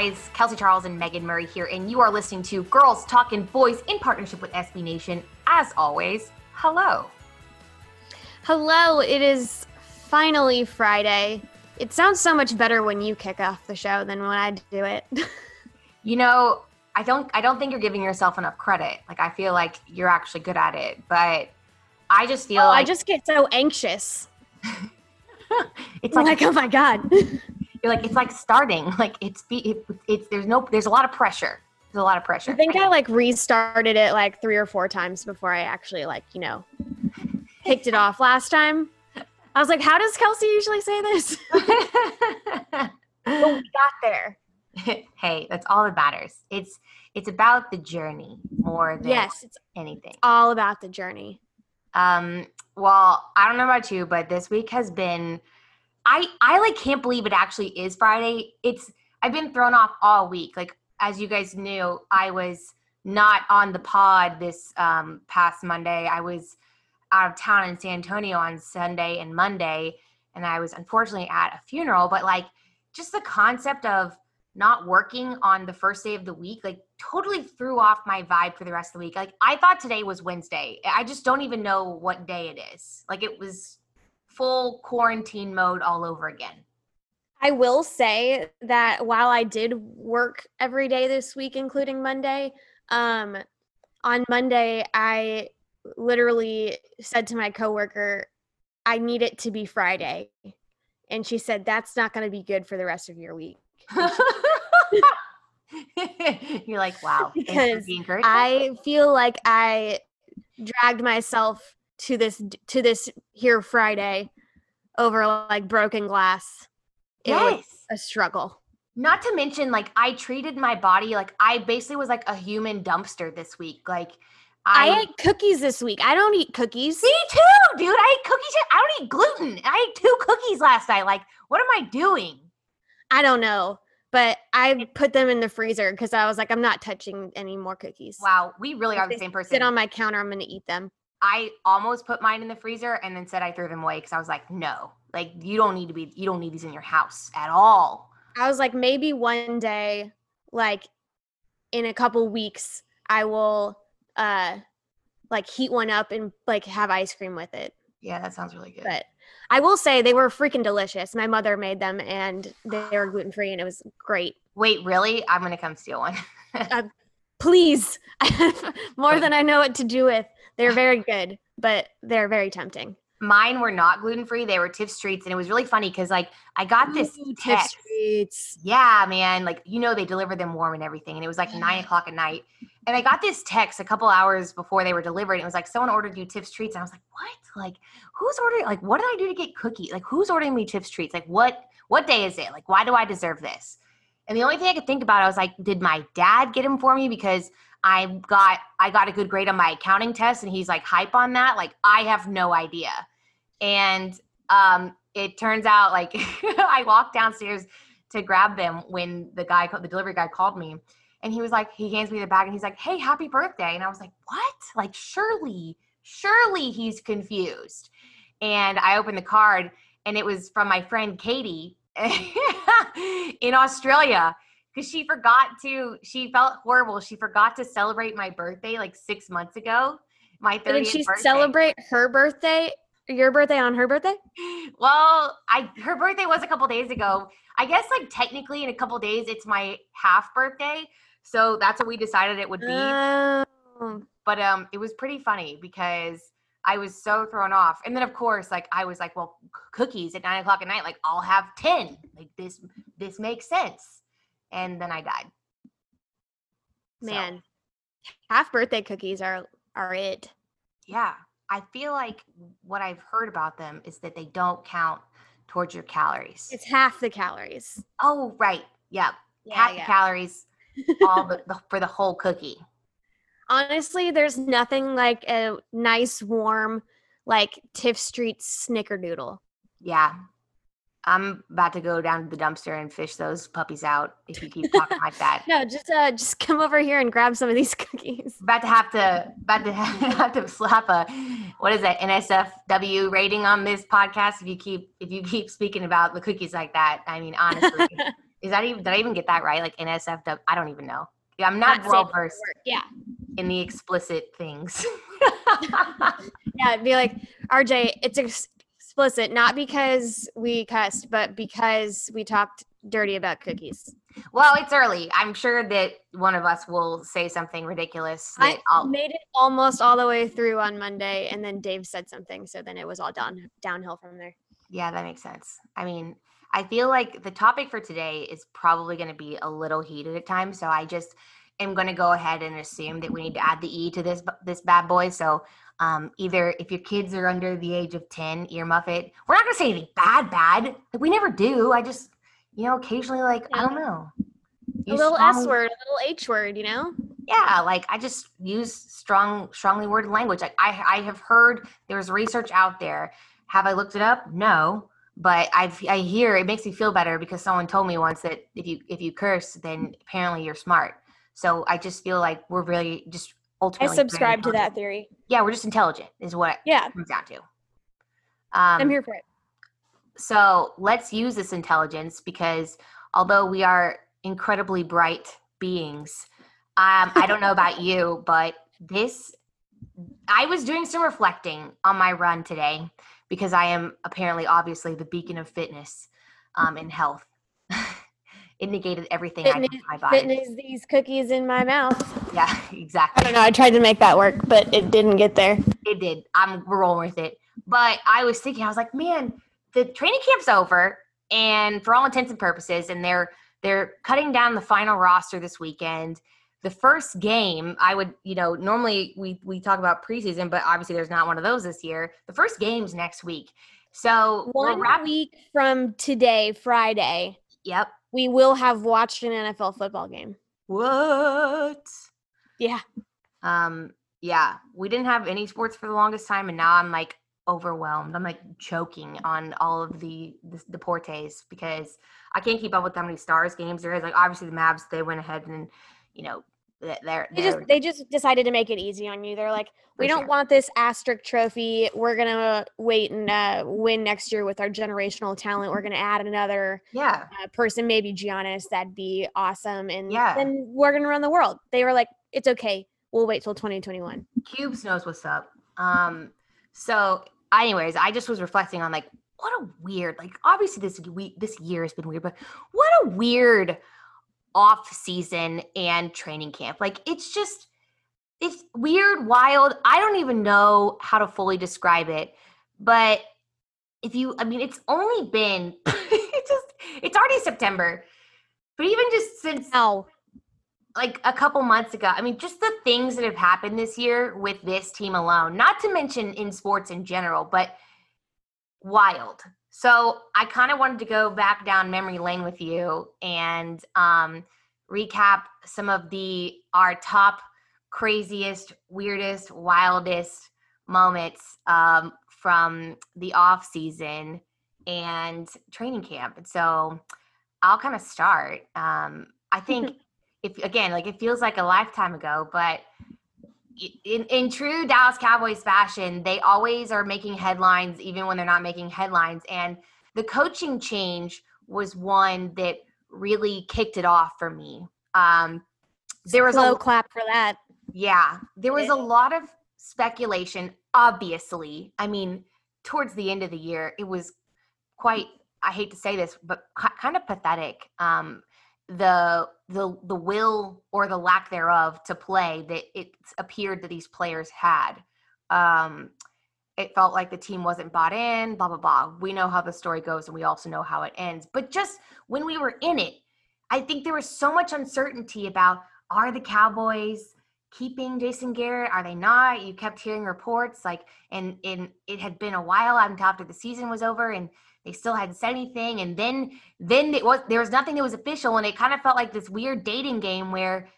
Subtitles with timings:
[0.00, 0.30] guys?
[0.32, 3.98] Kelsey Charles and Megan Murray here, and you are listening to Girls Talking Boys in
[3.98, 5.22] partnership with SB Nation.
[5.46, 7.10] As always, hello.
[8.44, 9.66] Hello, it is
[10.06, 11.42] finally Friday.
[11.78, 14.84] It sounds so much better when you kick off the show than when I do
[14.84, 15.04] it.
[16.02, 16.62] You know,
[16.96, 19.00] I don't I don't think you're giving yourself enough credit.
[19.06, 21.50] Like I feel like you're actually good at it, but
[22.08, 24.26] I just feel oh, like I just get so anxious.
[26.02, 27.02] it's like, like, oh my god.
[27.82, 28.90] you're like it's like starting.
[28.98, 31.60] Like it's it, it's there's no there's a lot of pressure.
[31.92, 32.52] There's a lot of pressure.
[32.52, 36.22] I think I like restarted it like three or four times before I actually like,
[36.32, 36.64] you know,
[37.64, 38.88] kicked it off last time.
[39.56, 41.36] I was like, how does Kelsey usually say this?
[41.52, 42.90] but
[43.24, 44.38] we got there.
[45.16, 46.34] hey, that's all that matters.
[46.50, 46.78] It's
[47.14, 50.14] it's about the journey more than Yes, it's anything.
[50.22, 51.40] all about the journey.
[51.94, 55.40] Um, well, I don't know about you, but this week has been
[56.06, 58.54] I I like can't believe it actually is Friday.
[58.62, 58.90] It's
[59.22, 60.56] I've been thrown off all week.
[60.56, 66.08] Like as you guys knew, I was not on the pod this um past Monday.
[66.10, 66.56] I was
[67.12, 69.96] out of town in San Antonio on Sunday and Monday,
[70.34, 72.46] and I was unfortunately at a funeral, but like
[72.92, 74.16] just the concept of
[74.54, 78.54] not working on the first day of the week like totally threw off my vibe
[78.56, 81.40] for the rest of the week like i thought today was wednesday i just don't
[81.40, 83.78] even know what day it is like it was
[84.36, 86.64] full quarantine mode all over again
[87.42, 92.52] I will say that while I did work every day this week, including Monday,
[92.90, 93.36] um,
[94.04, 95.48] on Monday, I
[95.96, 98.26] literally said to my coworker,
[98.84, 100.30] I need it to be Friday.
[101.10, 103.56] And she said, That's not going to be good for the rest of your week.
[106.66, 107.84] you're like wow Because.
[108.24, 110.00] I feel like I
[110.62, 111.74] dragged myself
[112.06, 114.30] to this to this here Friday
[114.98, 116.68] over like broken glass.
[117.24, 118.60] It was a struggle.
[118.96, 122.82] not to mention like i treated my body like i basically was like a human
[122.82, 124.12] dumpster this week like
[124.66, 126.00] I, ate cookies this week.
[126.04, 127.02] I don't eat cookies.
[127.02, 127.88] Me too, dude.
[127.88, 128.54] I ate cookies.
[128.70, 129.60] I don't eat gluten.
[129.64, 131.06] I ate two cookies last night.
[131.06, 132.38] Like, what am I doing?
[133.10, 133.78] I don't know,
[134.12, 137.56] but I put them in the freezer because I was like, I'm not touching any
[137.56, 138.18] more cookies.
[138.20, 139.50] Wow, we really If are the same person.
[139.50, 140.20] Sit on my counter.
[140.20, 140.90] I'm going to eat them.
[141.22, 144.12] I almost put mine in the freezer and then said I threw them away because
[144.12, 146.72] I was like, no, like you don't need to be, you don't need these in
[146.72, 148.10] your house at all.
[148.36, 150.12] I was like, maybe one day,
[150.52, 150.86] like
[151.72, 153.78] in a couple weeks, I will
[154.16, 154.58] uh
[155.30, 157.74] like heat one up and like have ice cream with it.
[158.00, 158.84] Yeah, that sounds really good.
[158.84, 159.04] But
[159.50, 161.14] I will say they were freaking delicious.
[161.14, 164.36] My mother made them and they were gluten free and it was great.
[164.54, 165.26] Wait, really?
[165.28, 166.16] I'm gonna come steal one.
[167.38, 167.98] Please,
[168.96, 170.26] more than I know what to do with.
[170.60, 172.96] They're very good, but they're very tempting.
[173.22, 174.44] Mine were not gluten free.
[174.44, 177.34] They were Tiff's Treats, and it was really funny because like I got this Ooh,
[177.34, 177.60] Tiff.
[177.60, 178.58] Streets.
[178.62, 179.44] Yeah, man.
[179.44, 181.16] Like, you know, they deliver them warm and everything.
[181.16, 182.44] And it was like nine o'clock at night.
[182.86, 185.34] And I got this text a couple hours before they were delivered.
[185.34, 186.74] It was like, someone ordered you Tiff's treats.
[186.74, 187.62] And I was like, what?
[187.62, 187.76] Like,
[188.18, 188.64] who's ordering?
[188.64, 189.90] Like, what did I do to get cookie?
[189.92, 191.12] Like, who's ordering me Tiff's treats?
[191.12, 192.52] Like, what, what day is it?
[192.52, 193.78] Like, why do I deserve this?
[194.28, 196.62] And the only thing I could think about, I was like, did my dad get
[196.62, 197.08] them for me?
[197.08, 197.50] Because
[197.82, 201.14] I got, I got a good grade on my accounting test and he's like hype
[201.14, 201.56] on that.
[201.56, 202.92] Like, I have no idea.
[203.60, 204.18] And,
[204.48, 206.12] um, it turns out like
[206.44, 207.66] I walked downstairs
[208.10, 210.76] to grab them when the guy, the delivery guy called me
[211.22, 213.74] and he was like, he hands me the bag and he's like, Hey, happy birthday.
[213.74, 214.54] And I was like, what?
[214.76, 217.90] Like, surely, surely he's confused.
[218.40, 219.70] And I opened the card
[220.06, 221.76] and it was from my friend Katie
[223.40, 224.34] in Australia
[224.74, 227.00] because she forgot to, she felt horrible.
[227.00, 229.98] She forgot to celebrate my birthday like six months ago.
[230.40, 231.22] My 30th Did she birthday.
[231.22, 232.70] celebrate her birthday
[233.10, 234.14] your birthday on her birthday?
[234.78, 237.28] Well, I her birthday was a couple days ago.
[237.58, 240.84] I guess like technically in a couple days it's my half birthday.
[241.22, 242.66] So that's what we decided it would be.
[242.70, 244.02] Oh.
[244.24, 246.20] but um it was pretty funny because
[246.64, 247.80] I was so thrown off.
[247.84, 249.38] And then of course, like I was like, well,
[249.72, 251.96] cookies at nine o'clock at night, like I'll have 10.
[252.16, 252.60] Like this
[252.98, 253.99] this makes sense.
[254.52, 255.26] And then I died.
[257.02, 257.42] So, Man,
[258.28, 260.30] half birthday cookies are are it.
[260.86, 261.14] yeah.
[261.52, 262.24] I feel like
[262.62, 265.00] what I've heard about them is that they don't count
[265.48, 266.48] towards your calories.
[266.52, 267.82] It's half the calories.
[268.00, 268.62] oh, right.
[268.90, 269.14] Yep.
[269.44, 270.46] Yeah, half the calories
[271.02, 272.56] all the, the, for the whole cookie.
[273.48, 276.82] Honestly, there's nothing like a nice warm
[277.26, 279.38] like Tiff Street snickerdoodle.
[279.80, 280.14] Yeah.
[281.04, 284.50] I'm about to go down to the dumpster and fish those puppies out if you
[284.50, 285.44] keep talking like that.
[285.48, 288.36] No, just uh just come over here and grab some of these cookies.
[288.42, 291.06] About to have to about to have to slap a
[291.58, 295.84] what is that NSFW rating on this podcast if you keep if you keep speaking
[295.84, 297.02] about the cookies like that.
[297.06, 297.86] I mean, honestly,
[298.42, 299.62] is that even did I even get that right?
[299.62, 300.38] Like NSFW?
[300.46, 301.06] I don't even know.
[301.38, 302.36] Yeah, I'm not, Not well versed.
[302.66, 302.82] Yeah.
[303.38, 304.84] in the explicit things.
[306.54, 307.14] Yeah, it'd be like,
[307.50, 308.48] RJ, it's ex-
[308.90, 313.94] explicit, not because we cussed, but because we talked dirty about cookies.
[314.32, 315.08] well, it's early.
[315.14, 318.34] I'm sure that one of us will say something ridiculous.
[318.36, 322.08] I I'll, made it almost all the way through on Monday, and then Dave said
[322.08, 324.34] something, so then it was all down downhill from there.
[324.70, 325.58] Yeah, that makes sense.
[325.76, 326.16] I mean,
[326.52, 330.16] I feel like the topic for today is probably going to be a little heated
[330.16, 331.14] at times, so I just
[331.60, 334.02] am going to go ahead and assume that we need to add the e to
[334.02, 335.10] this this bad boy.
[335.10, 335.44] So,
[335.78, 339.12] um, either if your kids are under the age of ten, earmuff it.
[339.28, 340.64] We're not going to say anything bad, bad.
[340.92, 341.72] Like we never do.
[341.72, 342.10] I just,
[342.54, 344.08] you know, occasionally, like I don't know,
[344.86, 346.92] A little S word, a little H word, you know?
[347.30, 352.10] yeah like i just use strong strongly worded language like i i have heard there's
[352.10, 353.12] research out there
[353.46, 357.18] have i looked it up no but i've i hear it makes me feel better
[357.18, 360.96] because someone told me once that if you if you curse then apparently you're smart
[361.40, 365.08] so i just feel like we're really just I ultimately very subscribe to that theory.
[365.28, 369.14] yeah we're just intelligent is what Yeah, it comes down to um I'm here for
[369.14, 369.24] it.
[370.16, 372.78] so let's use this intelligence because
[373.14, 375.28] although we are incredibly bright
[375.58, 376.26] beings,
[376.76, 379.34] um, I don't know about you, but this,
[380.28, 382.88] I was doing some reflecting on my run today
[383.28, 386.08] because I am apparently, obviously, the beacon of fitness
[386.56, 387.24] um, and health.
[388.60, 390.18] It negated everything I Fitness, my body.
[390.18, 392.16] fitness these cookies in my mouth.
[392.32, 393.20] Yeah, exactly.
[393.20, 393.40] I don't know.
[393.40, 395.58] I tried to make that work, but it didn't get there.
[395.84, 396.22] it did.
[396.32, 397.38] I'm rolling with it.
[397.66, 399.32] But I was thinking, I was like, man,
[399.74, 400.98] the training camp's over,
[401.32, 403.30] and for all intents and purposes, and they're
[403.64, 406.20] they're cutting down the final roster this weekend.
[406.62, 410.94] The first game, I would, you know, normally we we talk about preseason, but obviously
[410.94, 412.12] there's not one of those this year.
[412.28, 413.50] The first game's next week,
[413.90, 417.88] so One wrap- week from today, Friday, Yep.
[418.12, 420.36] We will have watched an NFL football game.
[420.66, 421.86] What?
[422.58, 422.80] Yeah.
[423.42, 423.90] Um,
[424.20, 427.16] yeah, we didn't have any sports for the longest time, and now I'm like
[427.48, 428.14] overwhelmed.
[428.14, 431.98] I'm like choking on all of the the, the portes because
[432.34, 434.02] I can't keep up with how many stars games there is.
[434.02, 435.68] Like obviously the Mavs, they went ahead and
[436.12, 436.44] you know
[436.82, 439.36] th- they're They they're just they just decided to make it easy on you.
[439.36, 439.68] They're like,
[439.98, 440.28] we don't sure.
[440.28, 441.90] want this asterisk trophy.
[441.94, 445.70] We're gonna wait and uh, win next year with our generational talent.
[445.72, 448.64] We're gonna add another yeah uh, person, maybe Giannis.
[448.70, 449.90] That'd be awesome.
[449.90, 450.34] And Yeah.
[450.34, 451.58] then we're gonna run the world.
[451.70, 452.86] They were like, it's okay.
[453.12, 454.24] We'll wait till 2021.
[454.54, 455.50] Cubes knows what's up.
[455.76, 456.30] Um,
[456.72, 459.04] so anyways, I just was reflecting on like
[459.38, 462.36] what a weird like obviously this week this year has been weird, but
[462.72, 463.78] what a weird
[464.54, 466.78] off season and training camp.
[466.80, 467.68] Like it's just
[468.40, 469.74] it's weird, wild.
[469.84, 472.34] I don't even know how to fully describe it,
[472.78, 473.20] but
[474.02, 476.66] if you I mean it's only been it's just
[477.02, 478.04] it's already September.
[478.76, 480.06] But even just since Ow.
[480.96, 482.06] like a couple months ago.
[482.08, 485.80] I mean, just the things that have happened this year with this team alone, not
[485.80, 487.76] to mention in sports in general, but
[488.82, 489.42] wild.
[489.70, 494.44] So I kind of wanted to go back down memory lane with you and um,
[494.90, 497.40] recap some of the our top
[497.90, 500.50] craziest, weirdest, wildest
[500.88, 504.40] moments um, from the off season
[504.86, 506.36] and training camp.
[506.36, 507.00] And so
[507.62, 508.62] I'll kind of start.
[508.74, 509.96] Um, I think
[510.42, 512.80] if again, like it feels like a lifetime ago, but
[514.04, 518.62] in, in true Dallas Cowboys fashion, they always are making headlines even when they're not
[518.62, 519.42] making headlines.
[519.50, 519.76] And
[520.14, 522.78] the coaching change was one that
[523.10, 524.86] really kicked it off for me.
[525.14, 525.62] Um,
[526.24, 527.56] there was Slow a clap for that.
[527.92, 529.44] yeah, there was a lot of
[529.76, 530.72] speculation.
[530.92, 532.44] Obviously, I mean,
[532.82, 534.32] towards the end of the year, it was
[534.96, 535.26] quite.
[535.62, 537.90] I hate to say this, but kind of pathetic.
[537.98, 538.42] Um,
[538.90, 544.08] the the the will or the lack thereof to play that it appeared that these
[544.08, 544.94] players had.
[545.48, 546.10] Um,
[546.76, 548.56] it felt like the team wasn't bought in.
[548.56, 549.12] Blah blah blah.
[549.20, 551.46] We know how the story goes, and we also know how it ends.
[551.52, 553.14] But just when we were in it,
[553.70, 557.34] I think there was so much uncertainty about are the Cowboys
[557.70, 558.90] keeping Jason Garrett?
[558.92, 559.62] Are they not?
[559.62, 563.88] You kept hearing reports like, and and it had been a while after the season
[563.88, 564.48] was over, and
[564.84, 566.00] they still hadn't said anything.
[566.00, 569.00] And then then it was there was nothing that was official, and it kind of
[569.00, 570.88] felt like this weird dating game where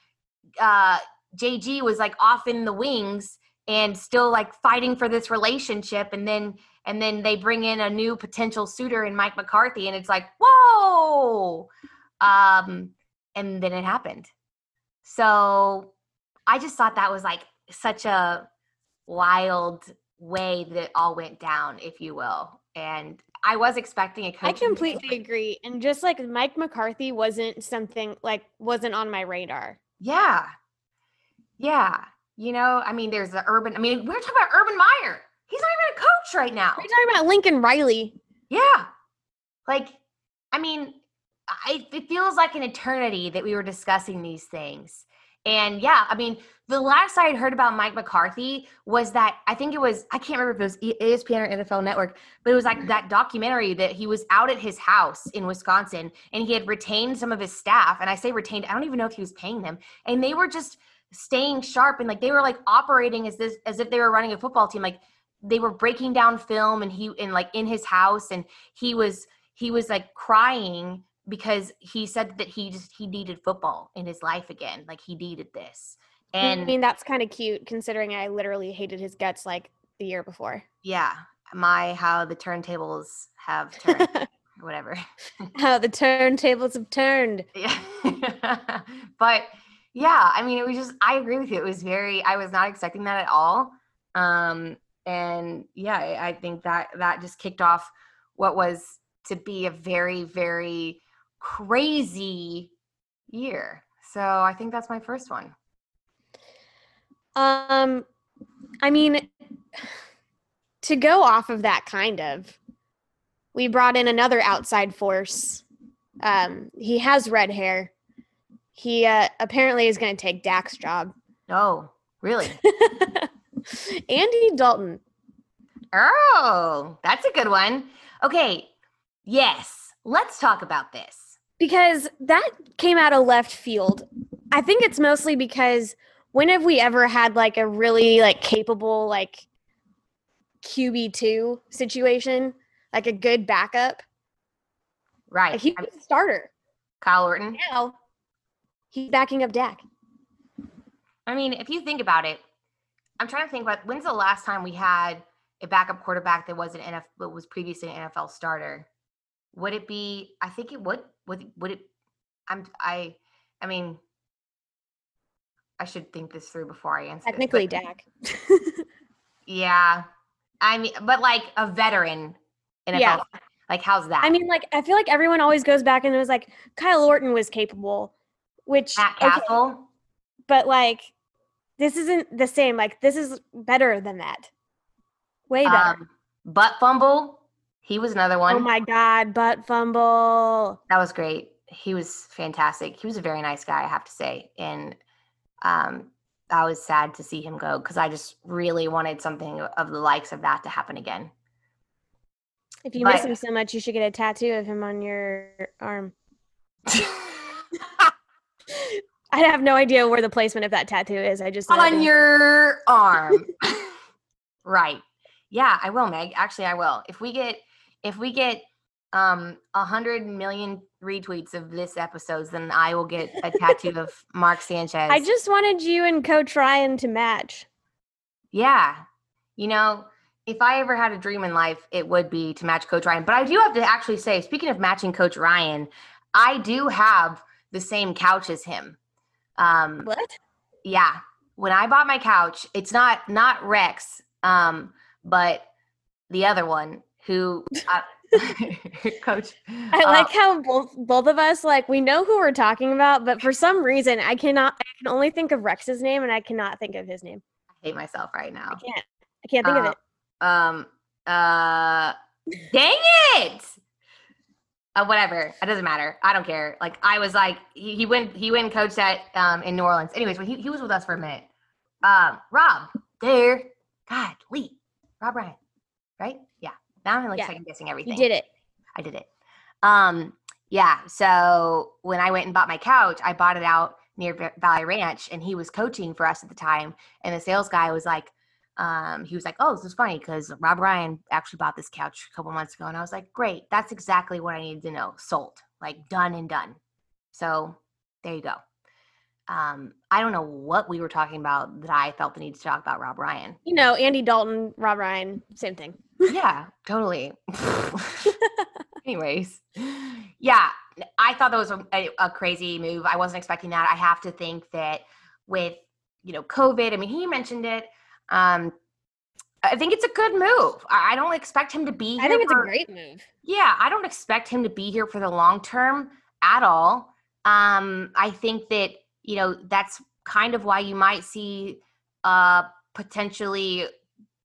[0.61, 0.99] uh,
[1.37, 6.27] JG was like off in the wings and still like fighting for this relationship, and
[6.27, 6.55] then
[6.87, 10.27] and then they bring in a new potential suitor in Mike McCarthy, and it's like
[10.41, 11.69] whoa.
[12.21, 12.91] Um,
[13.35, 14.27] and then it happened.
[15.03, 15.93] So
[16.47, 18.49] I just thought that was like such a
[19.07, 19.85] wild
[20.19, 22.61] way that it all went down, if you will.
[22.75, 24.51] And I was expecting a coach.
[24.51, 25.59] I completely agree.
[25.65, 29.79] And just like Mike McCarthy wasn't something like wasn't on my radar.
[30.01, 30.47] Yeah.
[31.59, 32.05] Yeah.
[32.37, 33.77] You know, I mean, there's the urban.
[33.77, 35.21] I mean, we we're talking about Urban Meyer.
[35.47, 36.75] He's not even a coach right now.
[36.77, 38.15] We're talking about Lincoln Riley.
[38.49, 38.87] Yeah.
[39.69, 39.89] Like,
[40.53, 40.95] I mean,
[41.49, 45.05] I, it feels like an eternity that we were discussing these things.
[45.45, 49.55] And yeah, I mean, the last I had heard about Mike McCarthy was that I
[49.55, 52.55] think it was, I can't remember if it was ESPN or NFL Network, but it
[52.55, 56.53] was like that documentary that he was out at his house in Wisconsin and he
[56.53, 57.99] had retained some of his staff.
[58.01, 59.79] And I say retained, I don't even know if he was paying them.
[60.07, 60.79] And they were just
[61.13, 64.33] staying sharp and like they were like operating as this, as if they were running
[64.33, 64.83] a football team.
[64.83, 65.01] Like
[65.43, 68.45] they were breaking down film and he, and like in his house and
[68.75, 73.91] he was, he was like crying because he said that he just he needed football
[73.95, 75.97] in his life again like he needed this.
[76.35, 80.07] And i mean that's kind of cute considering i literally hated his guts like the
[80.07, 80.65] year before.
[80.83, 81.13] Yeah
[81.55, 84.09] my how the turntables have turned
[84.61, 84.97] whatever.
[85.57, 87.45] How the turntables have turned.
[87.55, 87.77] Yeah.
[89.19, 89.43] But
[89.95, 92.51] yeah i mean it was just i agree with you it was very i was
[92.51, 93.71] not expecting that at all
[94.15, 94.77] um
[95.07, 97.91] and yeah i think that that just kicked off
[98.37, 101.02] what was to be a very very
[101.43, 102.71] crazy
[103.31, 103.83] year.
[104.13, 105.55] So I think that's my first one.
[107.35, 108.05] Um,
[108.81, 109.29] I mean,
[110.83, 112.57] to go off of that kind of,
[113.55, 115.65] we brought in another outside force.
[116.23, 117.93] Um, he has red hair.
[118.73, 121.13] He uh, apparently is going to take Dak's job.
[121.49, 122.49] Oh, really?
[124.09, 125.01] Andy Dalton.
[125.93, 127.91] Oh, that's a good one.
[128.23, 128.69] Okay.
[129.25, 129.91] Yes.
[130.05, 131.22] Let's talk about this
[131.63, 134.03] because that came out of left field.
[134.51, 135.95] I think it's mostly because
[136.33, 139.47] when have we ever had like a really like capable like
[140.65, 142.53] QB2 situation,
[142.93, 144.03] like a good backup?
[145.31, 145.53] Right.
[145.53, 146.51] Like he was a starter.
[147.01, 147.57] Kyle Orton.
[147.71, 147.95] Now
[148.91, 149.83] he's backing up Dak.
[151.29, 152.41] I mean, if you think about it,
[153.21, 155.23] I'm trying to think about when's the last time we had
[155.63, 158.89] a backup quarterback that was an NFL was previously an NFL starter.
[159.55, 160.31] Would it be?
[160.41, 161.81] I think it would would would it
[162.49, 163.15] i'm i
[163.61, 163.99] i mean
[165.79, 168.05] i should think this through before i answer technically this, Dak.
[169.47, 170.05] yeah.
[170.61, 172.37] I mean but like a veteran
[172.87, 173.21] NFL, yeah.
[173.69, 174.23] like how's that?
[174.25, 177.05] i mean like i feel like everyone always goes back and it was like kyle
[177.05, 178.15] orton was capable
[178.65, 179.67] which Matt Cassel.
[179.67, 179.81] Okay,
[180.49, 181.01] but like
[181.79, 182.77] this isn't the same.
[182.77, 184.51] Like this is better than that.
[185.49, 186.01] Way better.
[186.01, 186.09] Um,
[186.45, 187.41] butt fumble
[187.83, 188.57] he was another one.
[188.57, 190.81] Oh my god, butt fumble.
[190.89, 191.51] That was great.
[191.67, 192.99] He was fantastic.
[192.99, 194.51] He was a very nice guy, I have to say.
[194.59, 194.95] And
[195.63, 196.11] um,
[196.49, 199.99] I was sad to see him go because I just really wanted something of the
[199.99, 201.31] likes of that to happen again.
[202.85, 205.03] If you but, miss him so much, you should get a tattoo of him on
[205.03, 206.13] your arm.
[209.35, 211.41] I have no idea where the placement of that tattoo is.
[211.41, 213.47] I just on your arm.
[214.65, 215.01] right.
[215.49, 216.33] Yeah, I will, Meg.
[216.35, 217.03] Actually, I will.
[217.09, 217.57] If we get
[218.03, 218.63] if we get
[219.13, 224.11] um a hundred million retweets of this episodes, then I will get a tattoo of
[224.35, 225.11] Mark Sanchez.
[225.11, 227.67] I just wanted you and Coach Ryan to match.
[228.53, 228.97] Yeah.
[229.57, 230.05] You know,
[230.47, 233.25] if I ever had a dream in life, it would be to match Coach Ryan.
[233.25, 235.89] But I do have to actually say, speaking of matching Coach Ryan,
[236.35, 238.97] I do have the same couch as him.
[239.59, 240.31] Um what?
[240.85, 241.17] Yeah.
[241.57, 244.95] When I bought my couch, it's not not Rex, um,
[245.25, 245.63] but
[246.31, 248.01] the other one who uh,
[249.23, 252.93] coach i like uh, how both both of us like we know who we're talking
[252.93, 256.33] about but for some reason i cannot i can only think of rex's name and
[256.33, 259.05] i cannot think of his name i hate myself right now i can't
[259.45, 259.97] i can't think uh, of it
[260.41, 260.87] um
[261.27, 262.13] Uh,
[262.73, 262.99] dang
[263.37, 263.65] it.
[264.95, 265.55] Uh, whatever.
[265.63, 266.19] It doesn't matter.
[266.23, 266.77] I don't care.
[266.81, 269.85] Like I was like, he, he went, he went and coached at um in New
[269.85, 270.11] Orleans.
[270.15, 271.45] Anyways, but he, he was with us for a minute.
[272.03, 272.89] Um, Rob,
[273.21, 273.63] there.
[274.11, 274.73] God, Lee,
[275.23, 275.55] Rob Ryan,
[276.21, 276.41] right?
[277.05, 277.47] Now I'm like Yeah.
[277.47, 278.13] second guessing everything.
[278.13, 278.45] You did it.
[278.97, 279.27] I did it.
[279.83, 280.35] Um,
[280.71, 281.01] yeah.
[281.07, 285.29] So when I went and bought my couch, I bought it out near Valley Ranch,
[285.33, 286.95] and he was coaching for us at the time.
[287.25, 288.31] And the sales guy was like,
[288.79, 292.29] um, he was like, "Oh, this is funny because Rob Ryan actually bought this couch
[292.31, 294.91] a couple months ago." And I was like, "Great, that's exactly what I needed to
[294.91, 295.15] know.
[295.19, 296.77] Sold, like done and done."
[297.33, 297.77] So
[298.25, 298.55] there you go.
[299.49, 302.63] Um, I don't know what we were talking about that I felt the need to
[302.63, 303.57] talk about Rob Ryan.
[303.65, 305.95] You know, Andy Dalton, Rob Ryan, same thing.
[306.31, 307.33] Yeah, totally.
[309.07, 309.61] Anyways,
[310.39, 310.69] yeah,
[311.19, 313.05] I thought that was a, a, crazy move.
[313.05, 313.89] I wasn't expecting that.
[313.91, 315.01] I have to think that
[315.47, 315.75] with
[316.23, 317.87] you know COVID, I mean, he mentioned it.
[318.31, 318.73] Um,
[319.65, 320.85] I think it's a good move.
[320.91, 322.17] I, don't expect him to be.
[322.17, 322.25] Here.
[322.25, 323.23] I think it's a great move.
[323.43, 326.11] yeah, I don't expect him to be here for the long term
[326.43, 327.15] at all.
[327.45, 328.91] Um, I think that
[329.23, 331.79] you know that's kind of why you might see
[332.25, 332.65] uh,
[332.95, 333.87] potentially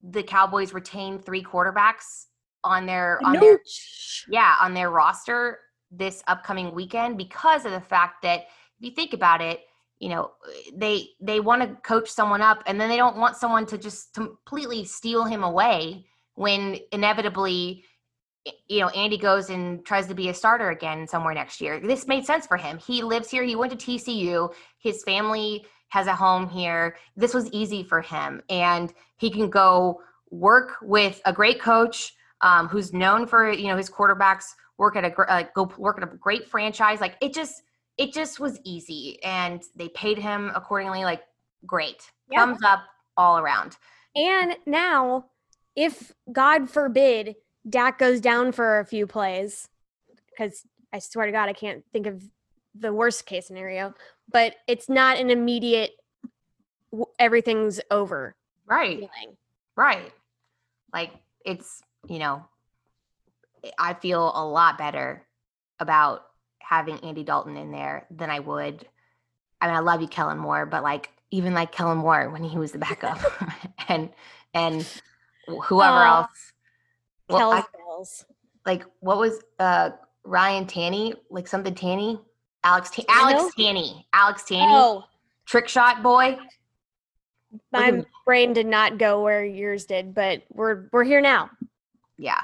[0.09, 2.25] the Cowboys retain three quarterbacks
[2.63, 3.59] on their on their
[4.29, 5.59] yeah on their roster
[5.91, 9.61] this upcoming weekend because of the fact that if you think about it
[9.99, 10.31] you know
[10.75, 14.13] they they want to coach someone up and then they don't want someone to just
[14.13, 17.83] completely steal him away when inevitably
[18.67, 21.79] you know Andy goes and tries to be a starter again somewhere next year.
[21.79, 22.77] This made sense for him.
[22.77, 23.43] He lives here.
[23.43, 26.95] He went to TCU his family has a home here.
[27.15, 32.67] This was easy for him and he can go work with a great coach um,
[32.67, 34.45] who's known for you know his quarterbacks
[34.77, 37.01] work at a uh, go work at a great franchise.
[37.01, 37.63] Like it just
[37.97, 41.23] it just was easy and they paid him accordingly like
[41.65, 42.03] great.
[42.29, 42.39] Yeah.
[42.39, 42.81] thumbs up
[43.15, 43.77] all around.
[44.15, 45.25] And now,
[45.75, 47.35] if God forbid
[47.67, 49.69] Dak goes down for a few plays,
[50.29, 50.63] because
[50.93, 52.23] I swear to God, I can't think of
[52.79, 53.93] the worst case scenario,
[54.31, 55.91] but it's not an immediate
[57.19, 59.35] everything's over right feeling.
[59.75, 60.13] right
[60.93, 61.11] like
[61.45, 62.45] it's you know
[63.77, 65.27] i feel a lot better
[65.79, 66.23] about
[66.59, 68.87] having andy dalton in there than i would
[69.59, 72.57] i mean i love you kellen moore but like even like kellen moore when he
[72.57, 73.19] was the backup
[73.89, 74.09] and
[74.53, 74.85] and
[75.65, 76.19] whoever Aw.
[76.19, 76.53] else
[77.29, 77.63] well, I-
[78.65, 79.91] like what was uh
[80.23, 82.19] Ryan Tanney, like something Tanney,
[82.63, 83.05] Alex Tano?
[83.09, 85.05] Alex Tanney, Alex Tanney, Oh,
[85.45, 86.37] trick shot boy.
[87.71, 91.49] my brain did not go where yours did, but we're we're here now.
[92.17, 92.41] Yeah,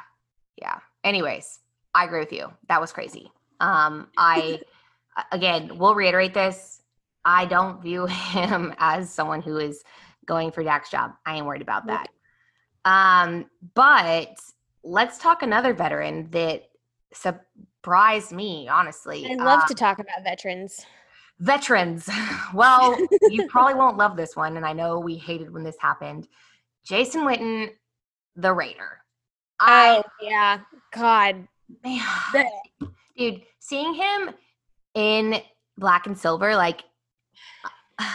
[0.62, 0.78] yeah.
[1.04, 1.60] Anyways,
[1.93, 2.52] I agree with you.
[2.69, 3.32] That was crazy.
[3.60, 4.62] Um, I
[5.32, 6.82] again, we'll reiterate this.
[7.26, 9.84] I don't view him as someone who is
[10.26, 11.12] going for Dak's job.
[11.26, 12.08] I ain't worried about that.
[12.86, 14.36] Um, but
[14.84, 16.69] let's talk another veteran that
[17.83, 19.27] surprised me, honestly.
[19.29, 20.85] I love Uh, to talk about veterans.
[21.39, 22.09] Veterans.
[22.53, 22.95] Well,
[23.29, 26.27] you probably won't love this one, and I know we hated when this happened.
[26.85, 27.71] Jason Witten,
[28.35, 28.99] the Raider.
[29.59, 30.59] I Oh yeah,
[30.93, 31.47] God.
[31.83, 32.45] man,
[33.17, 34.29] dude, seeing him
[34.93, 35.41] in
[35.77, 36.83] black and silver, like
[37.99, 38.05] it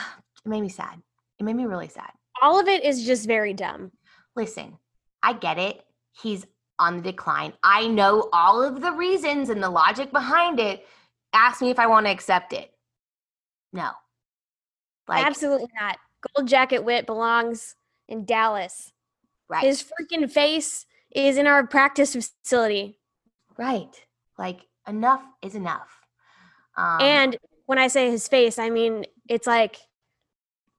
[0.47, 1.03] made me sad.
[1.41, 2.11] It made me really sad.
[2.41, 3.91] all of it is just very dumb.
[4.37, 4.79] Listen,
[5.23, 5.85] I get it.
[6.23, 6.47] He's
[6.79, 7.53] on the decline.
[7.63, 10.87] I know all of the reasons and the logic behind it.
[11.33, 12.71] Ask me if I want to accept it.
[13.73, 13.91] No.
[15.09, 15.99] Like Absolutely not.
[16.35, 17.75] Gold jacket wit belongs
[18.09, 18.93] in Dallas.
[19.49, 19.65] right.
[19.65, 22.99] His freaking face is in our practice facility.
[23.57, 23.91] Right.
[24.39, 25.89] Like enough is enough.
[26.77, 27.37] Um, and
[27.67, 29.77] when I say his face, I mean it's like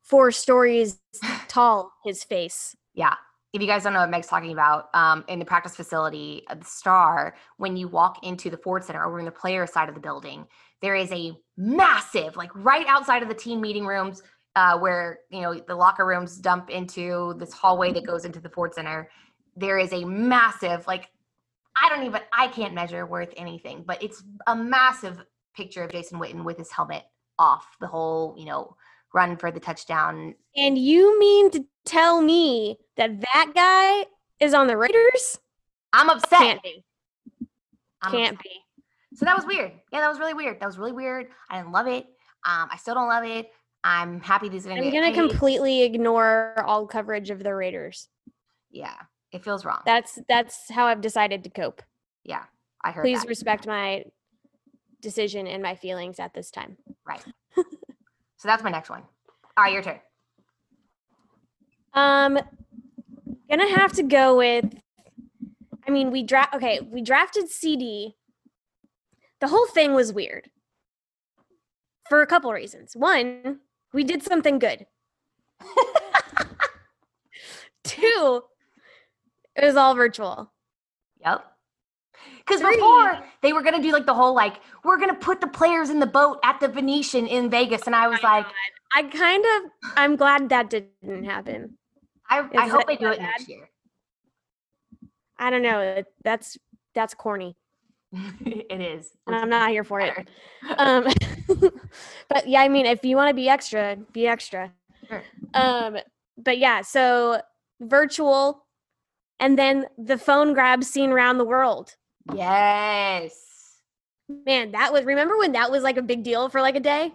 [0.01, 0.99] four stories
[1.47, 2.75] tall, his face.
[2.93, 3.15] yeah,
[3.53, 6.59] if you guys don't know what Meg's talking about, um, in the practice facility at
[6.59, 9.95] the Star, when you walk into the Ford Center over in the player side of
[9.95, 10.45] the building,
[10.81, 14.21] there is a massive, like right outside of the team meeting rooms,
[14.55, 18.49] uh, where you know the locker rooms dump into this hallway that goes into the
[18.49, 19.09] Ford Center.
[19.55, 21.09] There is a massive, like
[21.75, 25.21] I don't even, I can't measure worth anything, but it's a massive
[25.55, 27.03] picture of Jason Witten with his helmet
[27.37, 28.75] off the whole, you know,
[29.13, 30.35] run for the touchdown.
[30.55, 34.05] And you mean to tell me that that guy
[34.39, 35.39] is on the Raiders?
[35.93, 36.39] I'm upset.
[36.39, 36.83] Can't be.
[38.01, 38.43] I'm Can't upset.
[38.43, 39.15] be.
[39.15, 39.71] So that was weird.
[39.91, 40.59] Yeah, that was really weird.
[40.59, 41.27] That was really weird.
[41.49, 42.05] I didn't love it.
[42.45, 43.51] Um, I still don't love it.
[43.83, 48.07] I'm happy these are gonna I'm gonna completely ignore all coverage of the Raiders.
[48.71, 48.93] Yeah,
[49.31, 49.79] it feels wrong.
[49.85, 51.81] That's that's how I've decided to cope.
[52.23, 52.43] yeah,
[52.83, 53.29] I heard Please that.
[53.29, 54.03] respect my
[55.01, 56.77] decision and my feelings at this time.
[57.05, 57.23] right.
[58.39, 59.03] so that's my next one.
[59.55, 59.99] All right, your turn.
[61.93, 62.39] Um,
[63.49, 64.73] gonna have to go with
[65.89, 66.53] I mean, we draft.
[66.53, 68.13] Okay, we drafted CeeDee.
[69.41, 70.47] The whole thing was weird
[72.07, 72.95] for a couple reasons.
[72.95, 74.85] One, we did something good.
[77.83, 78.43] Two,
[79.55, 80.53] it was all virtual.
[81.21, 81.43] Yep.
[82.49, 85.89] Because before they were gonna do like the whole like we're gonna put the players
[85.89, 88.45] in the boat at the Venetian in Vegas, and I was like,
[88.93, 91.77] I kind of, I'm glad that didn't happen.
[92.29, 93.69] I, I hope they do that it next year.
[95.37, 96.03] I don't know.
[96.23, 96.57] That's
[96.95, 97.55] that's corny,
[98.45, 99.11] it is.
[99.27, 100.27] and I'm not here for it.
[100.77, 101.07] Um,
[102.29, 104.71] but yeah, I mean, if you want to be extra, be extra.
[105.07, 105.23] Sure.
[105.53, 105.97] Um,
[106.37, 107.41] but yeah, so
[107.79, 108.65] virtual,
[109.39, 111.95] and then the phone grab scene around the world.
[112.35, 113.35] Yes.
[114.45, 115.05] Man, that was.
[115.05, 117.11] Remember when that was like a big deal for like a day?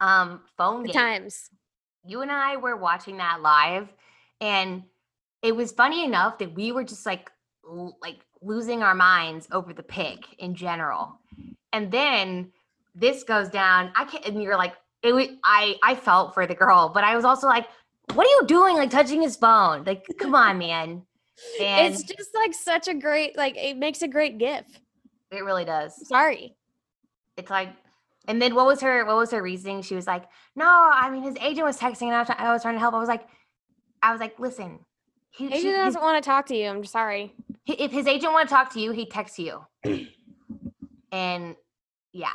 [0.00, 1.50] Um, phone times.
[2.04, 3.88] you and I were watching that live,
[4.40, 4.82] and
[5.42, 7.30] it was funny enough that we were just like
[7.64, 11.18] l- like losing our minds over the pick in general.
[11.72, 12.52] And then
[12.94, 13.92] this goes down.
[13.94, 14.24] I can't.
[14.26, 15.12] And you're like, it.
[15.14, 17.66] Was, I I felt for the girl, but I was also like,
[18.14, 18.76] what are you doing?
[18.76, 19.84] Like touching his phone?
[19.84, 21.02] Like, come on, man.
[21.60, 24.80] And it's just like such a great like it makes a great gift.
[25.30, 25.92] it really does.
[26.08, 26.54] Sorry.
[27.36, 27.70] it's like
[28.28, 30.24] and then what was her what was her reasoning she was like
[30.54, 32.78] no i mean his agent was texting and i was, try- I was trying to
[32.80, 33.26] help i was like
[34.02, 34.78] i was like listen
[35.30, 36.66] he, she- Agent his- doesn't want to talk to you.
[36.68, 37.32] I'm sorry.
[37.66, 39.64] if his agent want to talk to you he texts you
[41.12, 41.56] and
[42.12, 42.28] yeah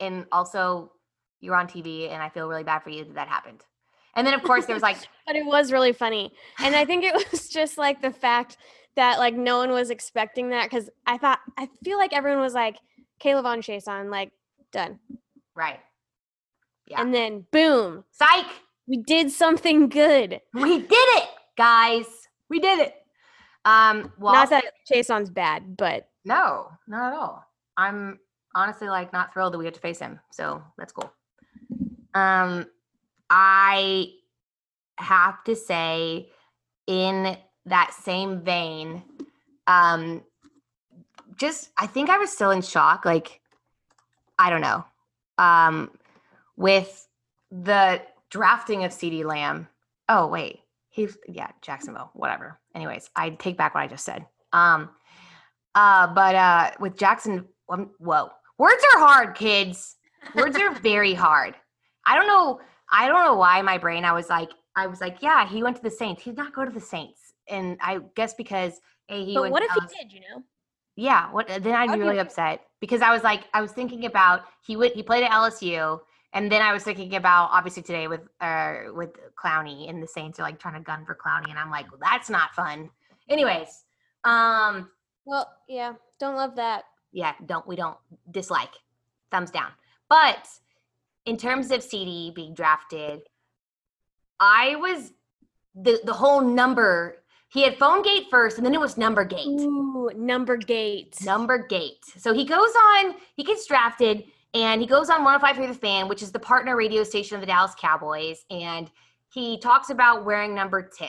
[0.00, 0.92] and also
[1.40, 3.60] you're on tv and i feel really bad for you that that happened
[4.16, 4.96] and then of course there was like
[5.28, 6.32] But it was really funny.
[6.58, 8.56] And I think it was just like the fact
[8.96, 12.54] that like no one was expecting that because I thought I feel like everyone was
[12.54, 12.78] like
[13.22, 14.32] K'Lavon Chaisson, like
[14.72, 14.98] done.
[15.54, 15.78] right
[16.86, 17.00] Yeah.
[17.02, 18.46] And then boom, psych
[18.88, 20.40] we did something good.
[20.54, 22.06] we did it guys
[22.48, 22.94] we did it
[23.66, 27.44] um well Not that say- Chaisson's bad, but No, not at all.
[27.76, 28.18] I'm
[28.54, 30.18] honestly like not thrilled that we have to face him.
[30.32, 31.12] So that's cool.
[32.14, 32.66] Um,
[33.30, 34.08] I
[34.98, 36.30] have to say,
[36.86, 39.02] in that same vein,
[39.66, 40.22] um,
[41.36, 43.04] just I think I was still in shock.
[43.04, 43.40] Like,
[44.38, 44.84] I don't know.
[45.38, 45.90] Um,
[46.56, 47.08] with
[47.50, 49.68] the drafting of CeeDee Lamb.
[50.08, 52.10] Oh wait, he's yeah Jacksonville.
[52.14, 52.58] Whatever.
[52.74, 54.26] Anyways, I take back what I just said.
[54.52, 54.90] Um,
[55.74, 59.96] uh, but uh, with Jackson, um, whoa, words are hard, kids.
[60.34, 61.54] Words are very hard.
[62.04, 62.60] I don't know.
[62.90, 64.04] I don't know why my brain.
[64.04, 66.22] I was like, I was like, yeah, he went to the Saints.
[66.22, 69.52] He did not go to the Saints, and I guess because a he but went.
[69.52, 70.12] what if he did?
[70.12, 70.42] You know,
[70.96, 74.42] yeah, what then I'd be really upset because I was like I was thinking about
[74.66, 76.00] he would he played at LSU
[76.32, 79.10] and then I was thinking about obviously today with uh with
[79.42, 82.00] Clowney and the Saints are like trying to gun for Clowney and I'm like well,
[82.02, 82.90] that's not fun.
[83.28, 83.84] Anyways,
[84.24, 84.90] um
[85.24, 86.84] well, yeah, don't love that.
[87.12, 87.98] yeah, don't we don't
[88.30, 88.72] dislike.
[89.30, 89.70] Thumbs down.
[90.08, 90.48] But
[91.26, 93.20] in terms of CeeDee being drafted,
[94.40, 95.12] I was
[95.74, 97.16] the the whole number
[97.50, 99.46] he had phone gate first and then it was number gate.
[99.46, 101.16] Ooh, number gate.
[101.24, 102.04] Number Gate.
[102.16, 104.24] So he goes on, he gets drafted,
[104.54, 107.46] and he goes on 105.3 The Fan, which is the partner radio station of the
[107.46, 108.90] Dallas Cowboys, and
[109.32, 111.08] he talks about wearing number 10.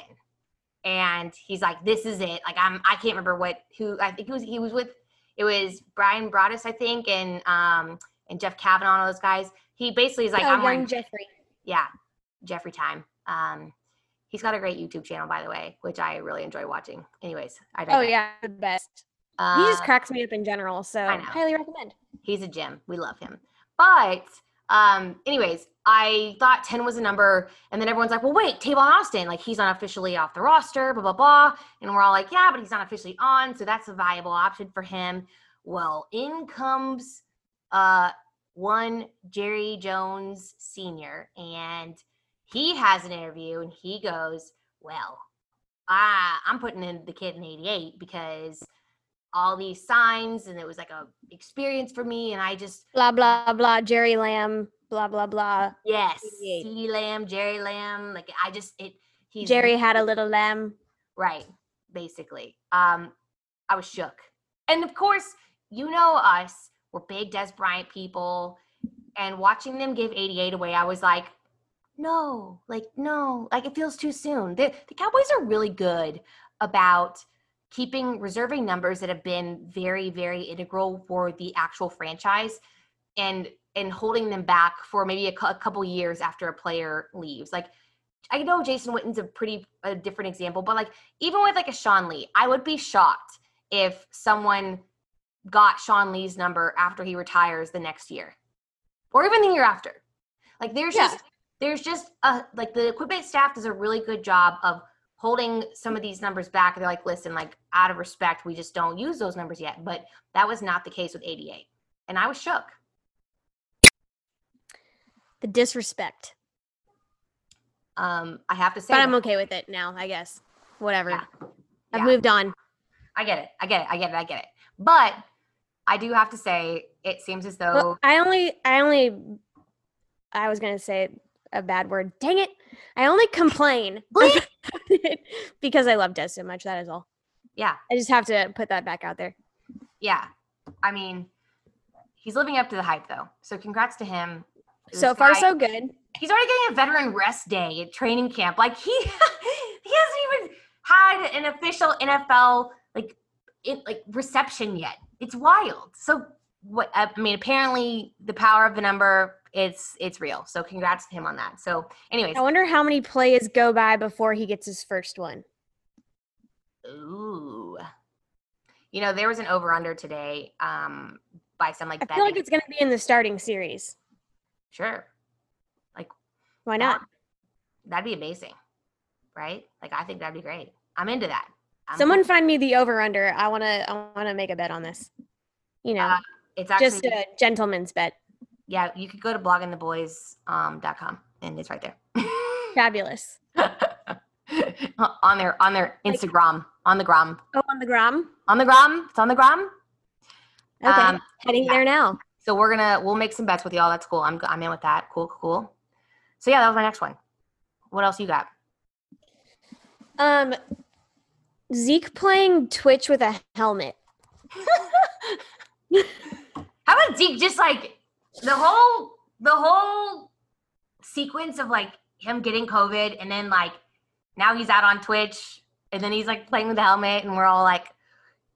[0.85, 4.27] And he's like, "This is it." Like I'm, I can't remember what who I think
[4.27, 4.43] he was.
[4.43, 4.89] He was with
[5.37, 9.49] it was Brian Broaddus, I think, and um and Jeff Cavanaugh, all those guys.
[9.75, 11.27] He basically is like, oh, "I'm wearing Jeffrey.
[11.65, 11.85] yeah,
[12.45, 13.73] Jeffrey Time." Um,
[14.27, 17.05] he's got a great YouTube channel, by the way, which I really enjoy watching.
[17.21, 19.05] Anyways, I Oh yeah, the best.
[19.37, 21.23] Uh, he just cracks me up in general, so I know.
[21.23, 21.93] highly recommend.
[22.23, 22.81] he's a gem.
[22.87, 23.39] We love him.
[23.77, 24.25] But
[24.69, 28.77] um, anyways, I thought 10 was a number, and then everyone's like, well, wait, Tavon
[28.77, 31.53] Austin, like he's unofficially off the roster, blah, blah, blah.
[31.81, 34.69] And we're all like, yeah, but he's not officially on, so that's a viable option
[34.73, 35.25] for him.
[35.63, 37.23] Well, in comes
[37.71, 38.11] uh
[38.55, 41.29] one Jerry Jones Sr.
[41.37, 41.95] and
[42.53, 45.19] he has an interview and he goes, Well,
[45.87, 48.63] I I'm putting in the kid in 88 because
[49.33, 53.11] all these signs and it was like a experience for me and I just Blah
[53.11, 53.81] blah blah.
[53.81, 54.67] Jerry Lamb.
[54.89, 55.71] Blah blah blah.
[55.85, 56.65] yes 88.
[56.65, 58.93] CeeDee Lamb, Jerry Lamb, like I just it
[59.29, 60.73] he Jerry had a little lamb.
[61.17, 61.45] right
[61.93, 63.11] basically um
[63.69, 64.17] I was shook
[64.67, 65.35] and of course
[65.69, 68.57] you know us we're big Dez Bryant people
[69.17, 71.25] and watching them give 88 away I was like
[71.99, 76.19] no like no like it feels too soon the, the Cowboys are really good
[76.61, 77.23] about
[77.71, 82.59] keeping reserving numbers that have been very very integral for the actual franchise
[83.17, 87.51] and and holding them back for maybe a, a couple years after a player leaves
[87.51, 87.67] like
[88.31, 91.73] i know jason witten's a pretty a different example but like even with like a
[91.73, 93.39] sean lee i would be shocked
[93.71, 94.79] if someone
[95.49, 98.35] got Sean Lee's number after he retires the next year,
[99.11, 100.03] or even the year after.
[100.59, 101.07] Like there's Yeah.
[101.07, 101.23] just
[101.59, 104.81] there's just a like the equipment staff does a really good job of
[105.17, 106.75] holding some of these numbers back.
[106.75, 109.83] They're like, listen, like out of respect, we just don't use those numbers yet.
[109.83, 111.65] But that was not the case with 88,
[112.07, 112.63] and I was shook.
[115.41, 116.35] The disrespect.
[117.97, 120.41] Um, I have to say, But I'm that- okay with it now, I guess.
[120.79, 121.09] Whatever.
[121.11, 121.23] Yeah.
[121.91, 122.05] I've Yeah.
[122.05, 122.53] moved on.
[123.15, 124.49] I get it, I get it, I get it, I get it.
[124.77, 125.13] But
[125.85, 129.39] I do have to say, it seems as though Well, I only I only
[130.31, 131.09] I was gonna say
[131.53, 132.11] a bad word.
[132.19, 132.49] Dang it.
[132.95, 134.35] I only complain Bleep.
[134.37, 135.19] about it
[135.61, 136.63] because I love Dez so much.
[136.63, 137.07] That is all.
[137.55, 139.35] yeah, I just have to put that back out there.
[139.99, 140.25] yeah.
[140.83, 141.25] I mean,
[142.13, 143.27] he's living up to the hype though.
[143.41, 144.45] So congrats to him.
[144.91, 145.89] This So far, guy- so good.
[146.19, 148.57] he's already getting a veteran rest day at training camp.
[148.59, 153.15] Like he he hasn't even had an official NFL like
[153.63, 154.97] it like reception yet.
[155.19, 155.91] It's wild.
[155.95, 156.23] So
[156.63, 160.45] what I mean, apparently the power of the number it's it's real.
[160.47, 161.59] So congrats to him on that.
[161.59, 165.43] So anyways, I wonder how many plays go by before he gets his first one.
[166.87, 167.77] ooh.
[168.91, 171.19] You know, there was an over under today um
[171.57, 172.11] by some like that.
[172.11, 173.95] I feel like it's gonna be in the starting series.
[174.69, 175.05] sure.
[175.97, 176.09] Like
[176.63, 177.01] why not?
[177.85, 178.53] That'd be amazing.
[179.35, 179.65] Right?
[179.81, 180.71] Like I think that'd be great.
[180.97, 181.47] I'm into that.
[181.87, 183.33] I'm Someone find me the over under.
[183.35, 185.11] I wanna I wanna make a bet on this.
[185.83, 186.17] You know, Uh,
[186.55, 188.13] it's actually just a gentleman's bet.
[188.69, 191.95] Yeah, you could go to bloggingtheboys.com um, and it's right there.
[192.75, 193.39] Fabulous.
[195.23, 197.39] on their on their Like- Instagram, on the gram.
[197.55, 198.29] Oh, on the gram.
[198.47, 199.07] On the gram.
[199.09, 199.69] It's on the gram.
[200.83, 201.73] Okay, Um, heading yeah.
[201.73, 202.19] there now.
[202.45, 203.89] So we're gonna we'll make some bets with y'all.
[203.89, 204.19] That's cool.
[204.21, 205.09] I'm I'm in with that.
[205.11, 205.73] Cool, cool, cool.
[206.37, 207.15] So yeah, that was my next one.
[207.89, 208.47] What else you got?
[210.19, 210.53] Um,
[211.73, 213.95] Zeke playing Twitch with a helmet.
[215.91, 217.97] How about Zeke just like
[218.43, 220.31] the whole the whole
[221.01, 223.71] sequence of like him getting COVID and then like
[224.37, 227.45] now he's out on Twitch and then he's like playing with the helmet and we're
[227.45, 227.87] all like,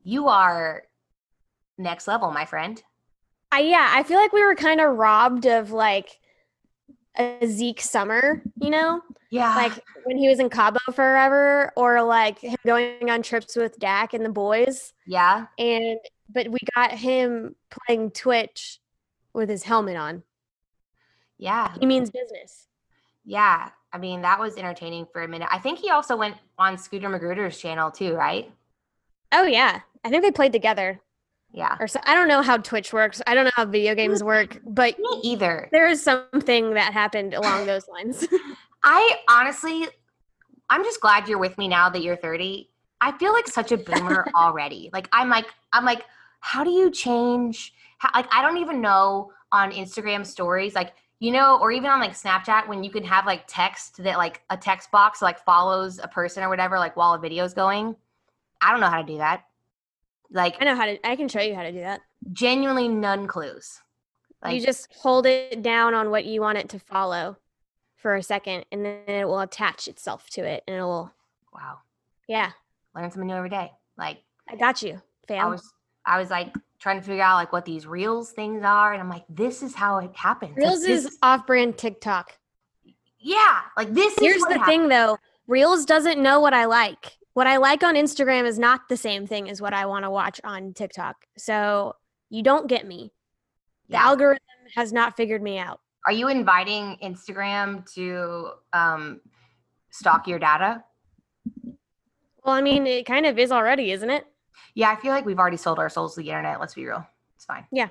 [0.04, 0.84] You are
[1.78, 2.82] next level, my friend.
[3.52, 6.20] I yeah, I feel like we were kind of robbed of like
[7.18, 9.56] a Zeke summer, you know, Yeah.
[9.56, 14.14] like when he was in Cabo forever, or like him going on trips with Dak
[14.14, 14.94] and the boys.
[15.06, 15.46] yeah.
[15.58, 18.80] And but we got him playing Twitch
[19.34, 20.24] with his helmet on.
[21.38, 21.74] Yeah.
[21.80, 22.68] He means business.
[23.26, 23.70] Yeah.
[23.92, 25.48] I mean, that was entertaining for a minute.
[25.52, 28.52] I think he also went on Scooter Magruder's channel too, right?
[29.32, 31.00] Oh yeah, I think they played together.
[31.52, 31.78] Yeah.
[31.80, 33.22] Or so, I don't know how Twitch works.
[33.28, 35.70] I don't know how video games work, but Me either.
[35.72, 38.26] there is something that happened along those lines.
[38.84, 39.88] I honestly,
[40.70, 42.70] I'm just glad you're with me now that you're 30.
[43.02, 44.90] I feel like such a boomer already.
[44.94, 46.04] Like I'm like I'm like,
[46.44, 47.74] how do you change?
[48.00, 52.02] How, like I don't even know on Instagram stories, like you know, or even on
[52.02, 56.00] like Snapchat when you can have like text that like a text box like follows
[56.04, 57.96] a person or whatever, like while a video's going.
[58.62, 59.46] I don't know how to do that.
[60.32, 61.08] Like I know how to.
[61.08, 62.02] I can show you how to do that.
[62.34, 63.80] genuinely none clues.
[64.44, 67.38] Like you just hold it down on what you want it to follow
[67.96, 71.14] for a second, and then it will attach itself to it, and it will.
[71.54, 71.78] wow,
[72.28, 72.52] Yeah,
[72.94, 73.72] learn something new every day.
[73.98, 74.18] Like
[74.50, 75.52] I got you, I fam.
[75.52, 75.72] was
[76.06, 79.10] I was like trying to figure out like what these reels things are, and I'm
[79.10, 80.52] like, this is how it happens.
[80.58, 82.38] Like, Reels this- is off-brand TikTok.
[83.20, 84.66] yeah, like this is Here's the happens.
[84.68, 85.18] thing, though.
[85.48, 87.18] Reels doesn't know what I like.
[87.34, 90.10] What I like on Instagram is not the same thing as what I want to
[90.12, 91.16] watch on TikTok.
[91.38, 91.96] So
[92.30, 93.12] you don't get me.
[93.90, 94.06] The Yeah.
[94.08, 94.40] algorithm
[94.76, 95.80] has not figured me out.
[96.06, 99.22] Are you inviting Instagram to um,
[99.90, 100.84] stalk your data?
[102.44, 104.26] Well, I mean, it kind of is already, isn't it?
[104.76, 106.60] Yeah, I feel like we've already sold our souls to the internet.
[106.60, 107.06] Let's be real.
[107.36, 107.66] It's fine.
[107.72, 107.90] Yeah.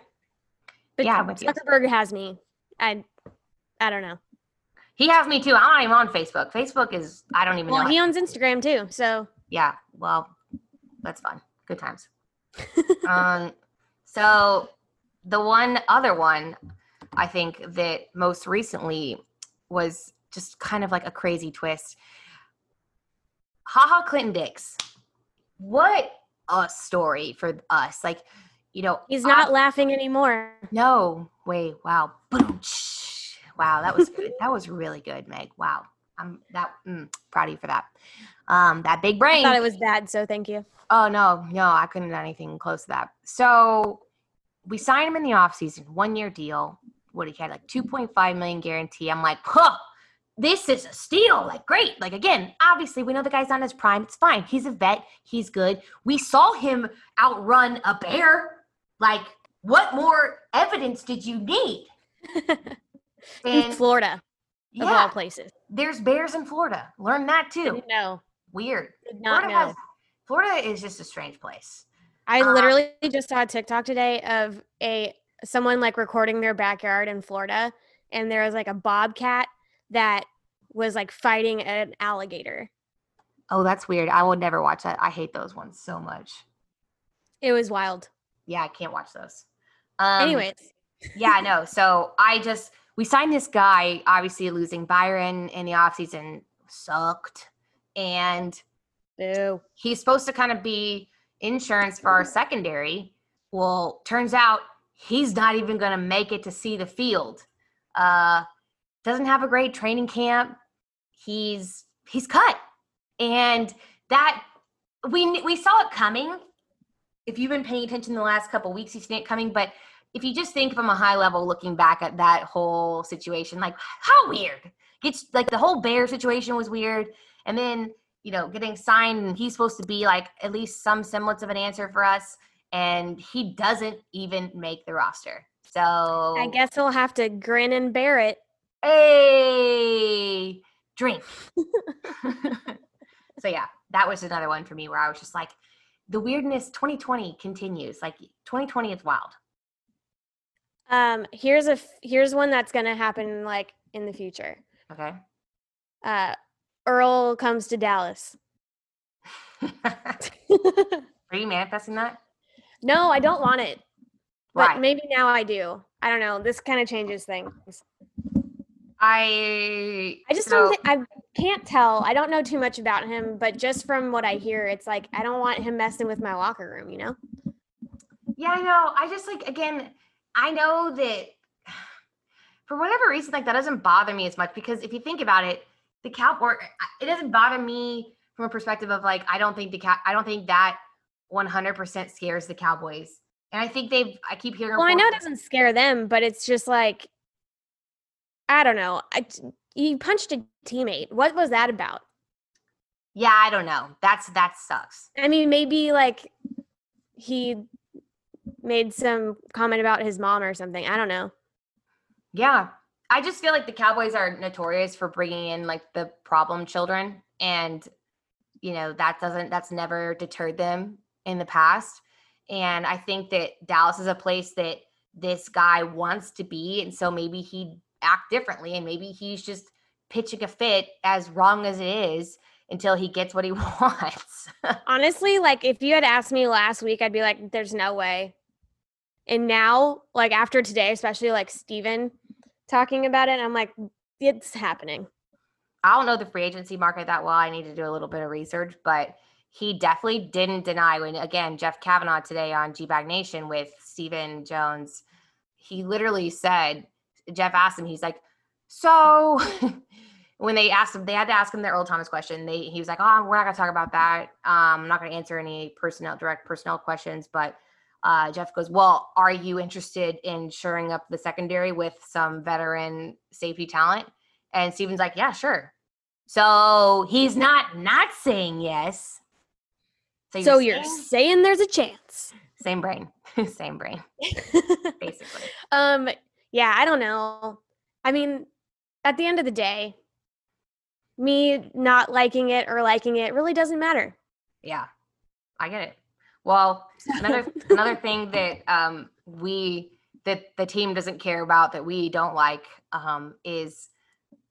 [0.96, 1.48] But Yeah, I'm with you.
[1.48, 2.38] Zuckerberg has me.
[2.78, 3.04] I,
[3.80, 4.18] I don't know.
[4.94, 5.54] He has me too.
[5.54, 6.52] I'm not even on Facebook.
[6.52, 7.72] Facebook is I don't even know.
[7.74, 7.90] Well, know.
[7.90, 8.86] he owns Instagram too.
[8.90, 10.28] So yeah, well,
[11.02, 11.40] that's fun.
[11.66, 12.08] Good times.
[13.08, 13.52] um,
[14.04, 14.68] so
[15.24, 16.56] the one other one
[17.16, 19.16] I think that most recently
[19.68, 21.96] was just kind of like a crazy twist.
[23.64, 24.76] Ha Ha Clinton-Dix.
[25.58, 26.10] What
[26.52, 28.04] a story for us.
[28.04, 28.20] Like,
[28.72, 30.52] you know, he's I- not laughing anymore.
[30.70, 31.74] no, way.
[31.84, 32.12] wow.
[32.30, 32.60] Boom.
[33.58, 34.32] Wow, that was good.
[34.40, 35.50] that was really good, Meg.
[35.58, 35.82] Wow.
[36.18, 37.84] I'm that mm, proud of you for that.
[38.48, 39.42] Um, that big I brain.
[39.42, 40.64] thought it was bad, so thank you.
[40.90, 43.10] Oh no, no, I couldn't done anything close to that.
[43.24, 44.00] So
[44.66, 46.78] we signed him in the offseason, one year deal.
[47.12, 49.10] What he had like 2.5 million guarantee.
[49.10, 49.76] I'm like, huh,
[50.38, 51.46] this is a steal.
[51.46, 52.00] Like, great.
[52.00, 54.02] Like, again, obviously, we know the guy's not in his prime.
[54.02, 54.44] It's fine.
[54.44, 55.04] He's a vet.
[55.24, 55.82] He's good.
[56.04, 56.88] We saw him
[57.20, 58.58] outrun a bear.
[58.98, 59.22] Like,
[59.62, 61.86] what more evidence did you need?
[63.44, 64.20] in Florida,
[64.80, 65.50] of all yeah, places.
[65.68, 66.92] there's bears in Florida.
[66.98, 67.82] Learn that too.
[67.86, 68.20] Didn't.
[68.52, 68.88] Weird.
[69.10, 69.66] Did not Florida know.
[69.66, 69.74] has
[70.26, 71.86] Florida is just a strange place.
[72.26, 75.14] I Uh, literally just saw a TikTok today of a
[75.44, 77.72] someone like recording their backyard in Florida,
[78.12, 79.48] and there was like a bobcat
[79.92, 80.24] that
[80.72, 82.70] was like fighting an alligator.
[83.50, 84.08] Oh, that's weird.
[84.08, 84.98] I would never watch that.
[85.00, 86.32] I hate those ones so much.
[87.40, 88.08] It was wild.
[88.46, 89.44] Yeah, I can't watch those.
[89.98, 90.54] Um, Anyways,
[91.16, 91.64] yeah, I know.
[91.64, 97.48] So I just we signed this guy, obviously losing Byron in the offseason sucked.
[97.94, 98.60] And
[99.18, 99.60] boo.
[99.74, 101.08] he's supposed to kind of be
[101.40, 103.12] insurance for our secondary.
[103.50, 104.60] Well, turns out
[104.94, 107.44] he's not even gonna make it to see the field.
[107.94, 108.44] Uh
[109.04, 110.56] doesn't have a great training camp.
[111.10, 112.56] He's he's cut.
[113.18, 113.72] And
[114.10, 114.42] that
[115.08, 116.38] we we saw it coming.
[117.26, 119.52] If you've been paying attention the last couple weeks, you've seen it coming.
[119.52, 119.72] But
[120.14, 123.74] if you just think from a high level, looking back at that whole situation, like
[123.78, 124.70] how weird.
[125.04, 127.06] It's like the whole bear situation was weird.
[127.46, 131.02] And then, you know, getting signed and he's supposed to be like at least some
[131.02, 132.36] semblance of an answer for us.
[132.72, 135.44] And he doesn't even make the roster.
[135.62, 138.38] So I guess he'll have to grin and bear it.
[138.82, 140.60] Hey,
[140.96, 141.22] drink.
[143.38, 145.50] so yeah, that was another one for me where I was just like,
[146.08, 147.98] the weirdness 2020 continues.
[148.02, 149.30] Like 2020 is wild.
[150.90, 154.58] Um, here's a f- here's one that's gonna happen like in the future.
[154.90, 155.14] Okay.
[156.04, 156.34] Uh,
[156.86, 158.36] Earl comes to Dallas.
[159.62, 162.18] Are you manifesting that?
[162.82, 163.80] no, I don't want it,
[164.54, 165.82] but maybe now I do.
[166.02, 166.42] I don't know.
[166.42, 167.52] This kind of changes things.
[169.02, 170.68] I I just so- don't.
[170.70, 170.98] Think, I
[171.34, 172.04] can't tell.
[172.04, 175.08] I don't know too much about him, but just from what I hear, it's like
[175.12, 176.88] I don't want him messing with my locker room.
[176.88, 177.16] You know?
[178.36, 178.92] Yeah, I know.
[178.96, 179.90] I just like again,
[180.36, 181.26] I know that
[182.66, 185.44] for whatever reason, like that doesn't bother me as much because if you think about
[185.44, 185.64] it,
[186.04, 186.54] the cowboy
[187.00, 190.12] it doesn't bother me from a perspective of like I don't think the cat I
[190.12, 190.78] don't think that
[191.32, 193.18] 100% scares the Cowboys.
[193.52, 196.22] And I think they've I keep hearing Well, I know it doesn't scare them, but
[196.22, 197.06] it's just like
[198.52, 199.02] I don't know.
[199.12, 199.26] I
[199.74, 201.10] you punched a teammate.
[201.10, 202.02] What was that about?
[203.14, 203.88] Yeah, I don't know.
[204.00, 205.10] That's that sucks.
[205.18, 206.30] I mean, maybe like
[207.14, 207.56] he
[208.62, 210.86] made some comment about his mom or something.
[210.86, 211.30] I don't know.
[212.32, 212.68] Yeah.
[213.10, 217.22] I just feel like the Cowboys are notorious for bringing in like the problem children
[217.40, 217.86] and
[218.62, 222.00] you know that doesn't that's never deterred them in the past
[222.48, 224.78] and I think that Dallas is a place that
[225.14, 229.70] this guy wants to be and so maybe he'd act differently and maybe he's just
[230.10, 232.38] pitching a fit as wrong as it is
[232.70, 234.48] until he gets what he wants.
[234.86, 238.34] Honestly, like if you had asked me last week, I'd be like, there's no way.
[239.26, 242.10] And now, like after today, especially like Stephen
[242.68, 243.72] talking about it, I'm like,
[244.20, 245.06] it's happening.
[245.84, 247.34] I don't know the free agency market that well.
[247.34, 249.16] I need to do a little bit of research, but
[249.50, 254.44] he definitely didn't deny when again Jeff Cavanaugh today on G Bag Nation with Stephen
[254.44, 255.02] Jones.
[255.56, 256.86] He literally said,
[257.32, 258.16] Jeff asked him, he's like,
[258.68, 259.38] so
[260.38, 262.46] when they asked him, they had to ask him their Earl Thomas question.
[262.46, 264.30] They he was like, Oh, we're not gonna talk about that.
[264.44, 267.56] Um, I'm not gonna answer any personnel direct personnel questions, but
[268.02, 273.16] uh, Jeff goes, Well, are you interested in shoring up the secondary with some veteran
[273.30, 274.06] safety talent?
[274.54, 275.72] And Stephen's like, yeah, sure.
[276.26, 279.20] So he's not not saying yes.
[280.40, 282.32] So you're saying- saying there's a chance.
[282.62, 283.08] same brain,
[283.46, 284.02] same brain,
[285.00, 285.42] basically.
[285.70, 286.08] um,
[286.52, 287.58] yeah, I don't know.
[288.04, 288.46] I mean,
[289.04, 289.96] at the end of the day,
[291.18, 294.16] me not liking it or liking it really doesn't matter.
[294.62, 294.84] Yeah,
[295.58, 295.98] I get it.
[296.44, 296.88] Well,
[297.18, 299.92] another another thing that um, we
[300.24, 303.88] that the team doesn't care about that we don't like um, is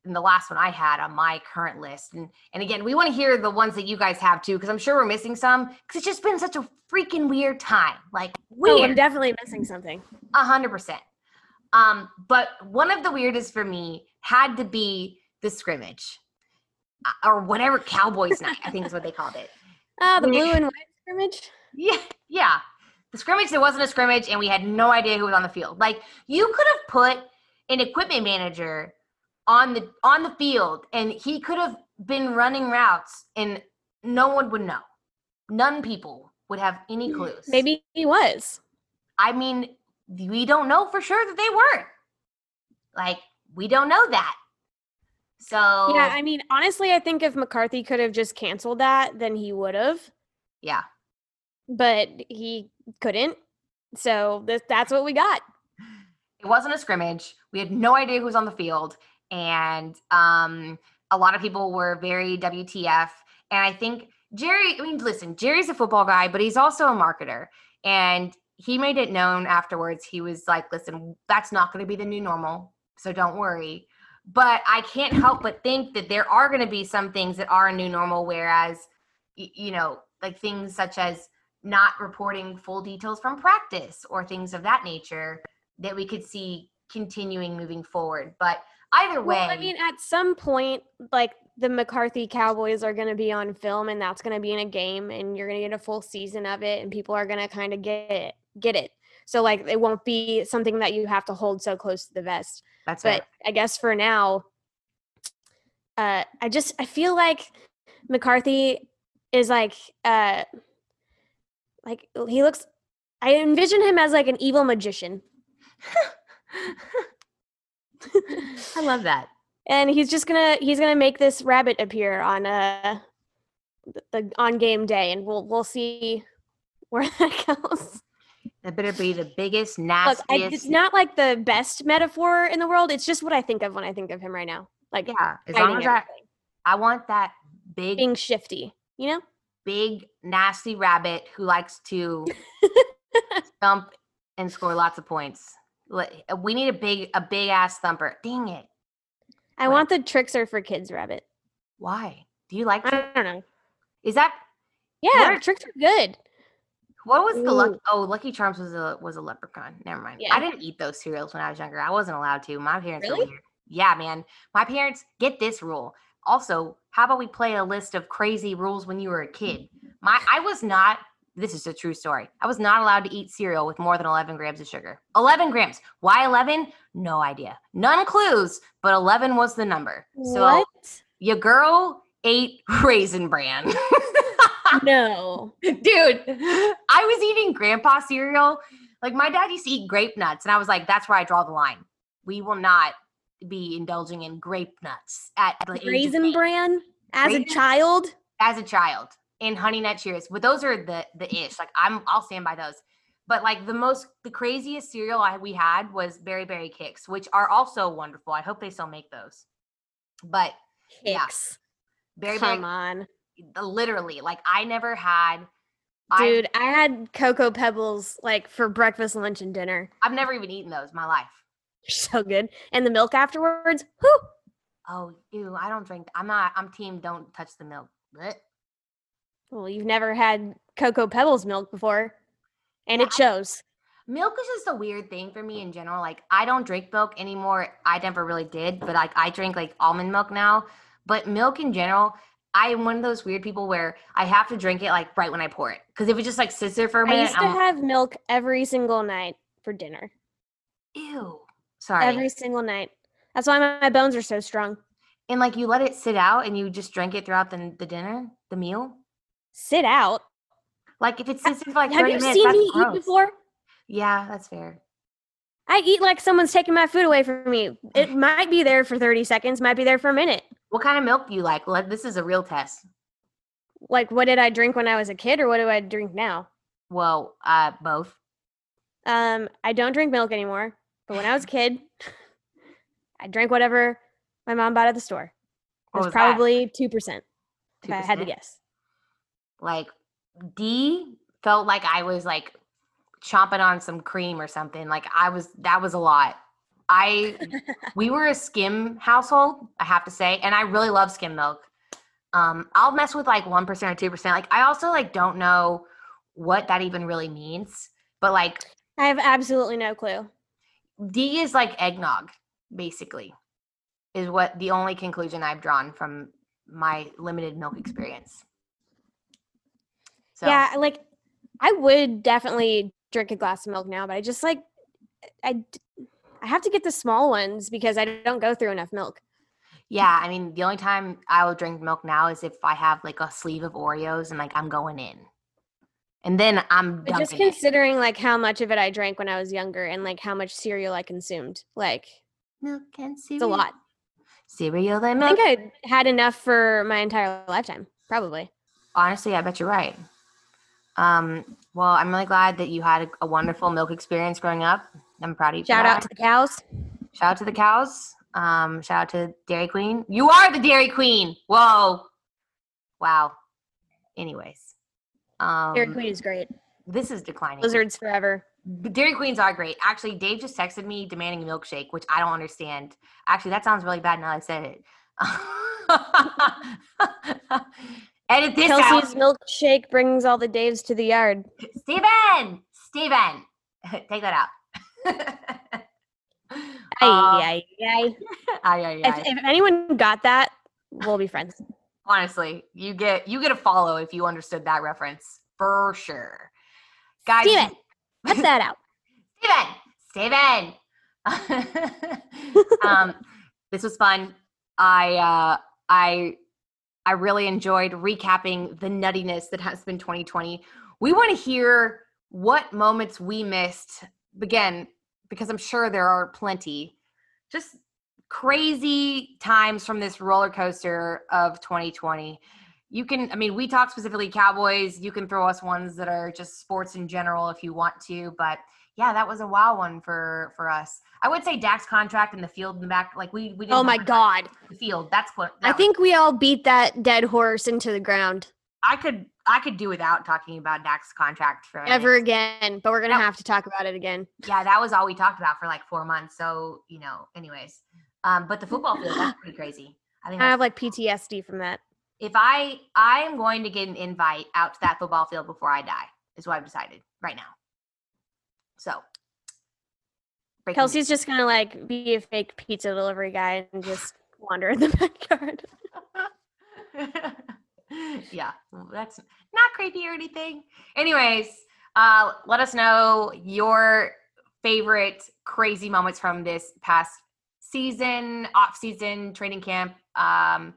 [0.04, 2.14] and the last one I had on my current list.
[2.14, 4.70] And and again, we want to hear the ones that you guys have too, because
[4.70, 5.68] I'm sure we're missing some.
[5.68, 8.80] Because it's just been such a freaking weird time, like weird.
[8.80, 10.02] Oh, I'm definitely missing something.
[10.34, 11.02] A hundred percent.
[11.74, 16.20] Um, but one of the weirdest for me had to be the scrimmage,
[17.06, 18.58] uh, or whatever Cowboys night.
[18.64, 19.50] I think is what they called it.
[20.04, 21.52] Ah, the blue and white scrimmage.
[21.76, 21.98] Yeah,
[22.28, 22.58] yeah.
[23.12, 25.50] The scrimmage there wasn't a scrimmage, and we had no idea who was on the
[25.50, 25.80] field.
[25.80, 27.24] Like you could have put
[27.70, 28.96] an equipment manager
[29.46, 33.62] on the on the field, and he could have been running routes, and
[34.04, 34.80] no one would know.
[35.52, 37.46] None people would have any clues.
[37.48, 38.62] Maybe he was.
[39.20, 39.76] I mean,
[40.20, 41.88] we don't know for sure that they weren't.
[42.96, 43.20] Like,
[43.56, 44.36] we don't know that.
[45.40, 45.58] So
[45.96, 49.52] Yeah, I mean, honestly, I think if McCarthy could have just canceled that, then he
[49.52, 50.00] would have,
[50.62, 50.82] yeah.
[51.68, 53.38] but he couldn't.
[53.96, 55.42] So th- that's what we got.
[56.40, 57.36] It wasn't a scrimmage.
[57.52, 58.98] We had no idea who was on the field.
[59.32, 60.78] And um,
[61.12, 63.10] a lot of people were very WTF.
[63.52, 66.92] And I think Jerry, I mean, listen, Jerry's a football guy, but he's also a
[66.92, 67.48] marketer.
[67.84, 68.34] And
[68.64, 70.06] he made it known afterwards.
[70.06, 72.74] He was like, listen, that's not going to be the new normal.
[72.98, 73.88] So don't worry.
[74.26, 77.50] But I can't help but think that there are going to be some things that
[77.50, 78.78] are a new normal, whereas,
[79.36, 81.28] you know, like things such as
[81.64, 85.42] not reporting full details from practice or things of that nature
[85.80, 88.36] that we could see continuing moving forward.
[88.40, 88.62] But
[88.94, 93.16] either way, Well, I mean, at some point, like the McCarthy Cowboys are going to
[93.16, 95.68] be on film, and that's going to be in a game, and you're going to
[95.68, 98.36] get a full season of it, and people are going to kind of get it,
[98.60, 98.92] get it.
[99.26, 102.22] So like, it won't be something that you have to hold so close to the
[102.22, 102.64] vest.
[102.86, 103.24] that's But right.
[103.46, 104.46] I guess for now,
[105.98, 107.46] uh, I just I feel like
[108.10, 108.90] McCarthy
[109.32, 110.44] is like uh,
[111.86, 112.66] like he looks.
[113.22, 115.22] I envision him as like an evil magician.
[118.76, 119.28] I love that.
[119.70, 123.00] and he's just gonna he's gonna make this rabbit appear on uh
[123.86, 126.24] the, the on game day and we'll we'll see
[126.90, 128.02] where that goes
[128.64, 129.90] That better be the biggest, look.
[130.30, 133.64] I, it's not like the best metaphor in the world it's just what i think
[133.64, 136.04] of when i think of him right now like yeah, as long as I,
[136.64, 137.32] I want that
[137.76, 139.22] big, being shifty you know
[139.66, 142.26] big, nasty rabbit who likes to
[143.62, 143.90] thump
[144.38, 145.54] and score lots of points.
[146.40, 148.18] We need a big, a big ass thumper.
[148.24, 148.66] Dang it!
[149.58, 149.74] i What?
[149.74, 151.26] want the Trix are for kids rabbit
[151.78, 152.26] Why?
[152.50, 152.86] Do you like?
[152.86, 153.44] i don't know
[154.04, 154.34] Is that
[155.02, 156.18] yeah Trix are good
[157.06, 157.72] what was the luck?
[157.72, 157.80] Ooh.
[157.92, 159.76] Oh, Lucky Charms was a was a leprechaun.
[159.86, 160.22] Never mind.
[160.22, 160.36] Yeah.
[160.36, 161.80] I didn't eat those cereals when I was younger.
[161.80, 162.60] I wasn't allowed to.
[162.60, 163.30] My parents Really?
[163.68, 164.26] Yeah, man.
[164.54, 165.96] My parents get this rule.
[166.26, 169.70] Also, how about we play a list of crazy rules when you were a kid?
[170.02, 171.00] My I was not
[171.36, 172.30] this is a true story.
[172.42, 175.00] I was not allowed to eat cereal with more than 11 grams of sugar.
[175.16, 175.80] 11 grams.
[176.02, 176.68] Why 11?
[176.94, 177.58] No idea.
[177.74, 180.06] None clues, but 11 was the number.
[180.34, 180.68] So what
[181.20, 183.66] your girl ate raisin bran.
[184.84, 188.60] no Dude, I was eating grandpa cereal.
[189.02, 191.24] Like my dad used to eat grape nuts, and I was like, that's where I
[191.24, 191.78] draw the line.
[192.26, 192.94] We will not
[193.48, 196.80] be indulging in grape nuts at the raisin bran
[197.14, 198.08] as Raisin- a child
[198.40, 199.08] as a child
[199.40, 200.28] in honey nut cheers.
[200.30, 201.58] But those are the the ish.
[201.58, 202.76] Like I'm I'll stand by those.
[203.28, 207.28] But like the most the craziest cereal I, we had was Berry Berry Kix, which
[207.34, 208.34] are also wonderful.
[208.34, 209.46] I hope they still make those.
[210.24, 210.54] But
[211.04, 211.26] Yeah.
[211.26, 211.58] Kix.
[212.18, 213.08] Berry come Berry on
[213.62, 215.40] literally like I never had
[216.14, 219.90] I- Dude, I had Cocoa Pebbles like for breakfast, lunch, and dinner.
[220.04, 221.26] I've never even eaten those in my life.
[221.88, 222.50] So good.
[222.72, 224.20] And the milk afterwards, whew.
[224.88, 226.08] Oh, ew, I don't drink.
[226.14, 227.88] I'm not, I'm team don't touch the milk.
[228.16, 228.36] Blech.
[229.50, 232.14] Well, you've never had Cocoa Pebbles milk before.
[232.88, 233.64] And Yeah, it shows.
[234.08, 236.02] Milk is just a weird thing for me in general.
[236.02, 237.70] Like, I don't drink milk anymore.
[237.86, 240.66] I never really did, but like, I drink like almond milk now.
[241.06, 242.14] But milk in general,
[242.54, 245.32] I am one of those weird people where I have to drink it like right
[245.32, 245.80] when I pour it.
[245.88, 247.84] Because if it just like sits there for a I minute, used to I'm have
[247.84, 250.12] milk every single night for dinner.
[250.96, 251.40] ew.
[251.80, 252.06] Sorry.
[252.06, 252.90] Every single night.
[253.34, 254.78] That's why my, my bones are so strong.
[255.30, 257.86] and like, you let it sit out and you just drink it throughout the, the
[257.86, 258.94] dinner, the meal.
[259.54, 260.22] Sit out.
[261.00, 262.96] Like, if it sits there for like Have 30 you minutes, seen that's me gross.
[262.96, 263.32] eat before?
[263.88, 264.80] Yeah, that's fair.
[265.68, 267.78] I eat like someone's taking my food away from me.
[267.96, 270.44] It might be there for 30 seconds, might be there for a minute.
[270.72, 271.68] What kind of milk do you like?
[271.68, 272.86] Let, this is a real test.
[273.90, 276.14] Like, what did I drink when I was a kid, or what do I drink
[276.14, 276.48] now?
[276.90, 278.16] Well, uh, both.
[279.06, 280.76] Um, I don't drink milk anymore.
[281.08, 281.80] But when I was a kid,
[283.20, 284.00] I drank whatever
[284.48, 285.34] my mom bought at the store.
[285.94, 286.20] It was was that?
[286.20, 287.24] probably two percent,
[287.84, 288.58] if I had to guess.
[289.60, 289.88] Like
[290.56, 292.54] D felt like I was like
[293.22, 294.88] chomping on some cream or something.
[294.88, 296.38] Like I was that was a lot.
[296.92, 297.38] I
[297.96, 301.64] we were a skim household, I have to say, and I really love skim milk.
[302.34, 304.36] Um, I'll mess with like one percent or two percent.
[304.36, 305.88] Like I also like don't know
[306.34, 307.90] what that even really means,
[308.20, 308.60] but like
[308.98, 310.30] I have absolutely no clue.
[311.12, 312.30] D is like eggnog,
[312.76, 313.34] basically,
[314.14, 316.30] is what the only conclusion I've drawn from
[316.68, 318.46] my limited milk experience.
[320.34, 321.00] So Yeah, like
[321.60, 324.60] I would definitely drink a glass of milk now, but I just like
[325.44, 325.64] I
[326.42, 329.20] I have to get the small ones because I don't go through enough milk.
[329.90, 333.00] yeah, I mean the only time I will drink milk now is if I have
[333.04, 335.18] like a sleeve of Oreos and like I'm going in.
[336.24, 337.52] And then I'm just dunking it.
[337.52, 340.36] considering like how much of it I drank when I was younger and like how
[340.36, 342.06] much cereal I consumed, like
[342.62, 343.38] milk and cereal.
[343.38, 343.74] it's a lot.
[344.48, 345.40] Cereal and milk.
[345.40, 348.52] I think I had enough for my entire lifetime, probably.
[348.94, 349.96] Honestly, I bet you're right.
[350.98, 354.86] Um, well, I'm really glad that you had a, a wonderful milk experience growing up.
[355.22, 355.66] I'm proud of you.
[355.66, 356.62] Shout out to the cows.
[357.14, 358.16] Shout out to the cows.
[358.34, 360.06] Um, shout out to Dairy Queen.
[360.08, 361.36] You are the Dairy Queen.
[361.48, 362.04] Whoa.
[363.00, 363.34] Wow.
[364.18, 364.76] Anyways.
[365.40, 366.48] Um, Dairy Queen is great.
[366.88, 367.62] This is declining.
[367.62, 368.46] Lizards forever.
[368.92, 369.76] Dairy Queens are great.
[369.84, 372.96] Actually, Dave just texted me demanding a milkshake, which I don't understand.
[373.28, 374.84] Actually, that sounds really bad now I said it.
[378.30, 379.36] Edit this Kelsey's out.
[379.36, 381.46] milkshake brings all the Daves to the yard.
[381.78, 382.62] Steven!
[382.72, 383.46] Steven!
[383.92, 384.48] Take that out.
[385.06, 385.14] Ay,
[387.02, 388.16] Um, ay, ay.
[388.64, 390.50] Ay, If, if anyone got that,
[390.92, 391.60] we'll be friends.
[392.06, 396.52] Honestly, you get you get a follow if you understood that reference for sure,
[397.26, 397.46] guys.
[397.46, 397.72] Steven,
[398.28, 398.78] cut that out.
[400.12, 400.74] Steven,
[401.26, 402.18] Steven.
[402.84, 403.16] um,
[403.72, 404.36] this was fun.
[404.78, 405.58] I uh,
[405.90, 406.36] I
[407.06, 410.64] I really enjoyed recapping the nuttiness that has been 2020.
[411.00, 414.04] We want to hear what moments we missed.
[414.42, 414.88] Again,
[415.30, 416.98] because I'm sure there are plenty.
[417.52, 417.78] Just
[418.30, 422.40] crazy times from this roller coaster of 2020.
[422.90, 425.00] You can, I mean, we talk specifically Cowboys.
[425.00, 428.34] You can throw us ones that are just sports in general if you want to,
[428.38, 428.60] but
[428.98, 431.02] yeah, that was a wow one for for us.
[431.24, 433.66] I would say Dak's contract in the field in the back, like we we.
[433.66, 434.50] Didn't Oh my God.
[434.70, 435.10] the field.
[435.12, 438.52] That's what I that- think we all beat that dead horse into the ground
[438.84, 443.00] I could I could do without talking about Dak's contract for ever again, but we're
[443.02, 443.24] going to No.
[443.24, 444.26] have to talk about it again.
[444.48, 446.36] Yeah, that was all we talked about for like four months.
[446.38, 447.82] So you know, anyways,
[448.24, 449.98] um, but the football field that's pretty crazy.
[450.26, 451.80] I think I have like PTSD from that.
[452.20, 455.70] if I I am going to get an invite out to that football field before
[455.72, 456.06] I die
[456.38, 457.44] is what I've decided right now.
[458.78, 458.94] So
[460.74, 464.80] Kelsey's just going to like be a fake pizza delivery guy and just wander in
[464.80, 464.90] the
[465.30, 465.64] backyard.
[468.32, 468.52] yeah,
[468.92, 469.20] that's
[469.54, 470.64] not creepy or anything.
[470.96, 471.48] Anyways,
[471.96, 474.12] uh, let us know your
[474.62, 477.12] favorite crazy moments from this past
[477.60, 479.96] season, off season, training camp.
[480.16, 480.74] Um,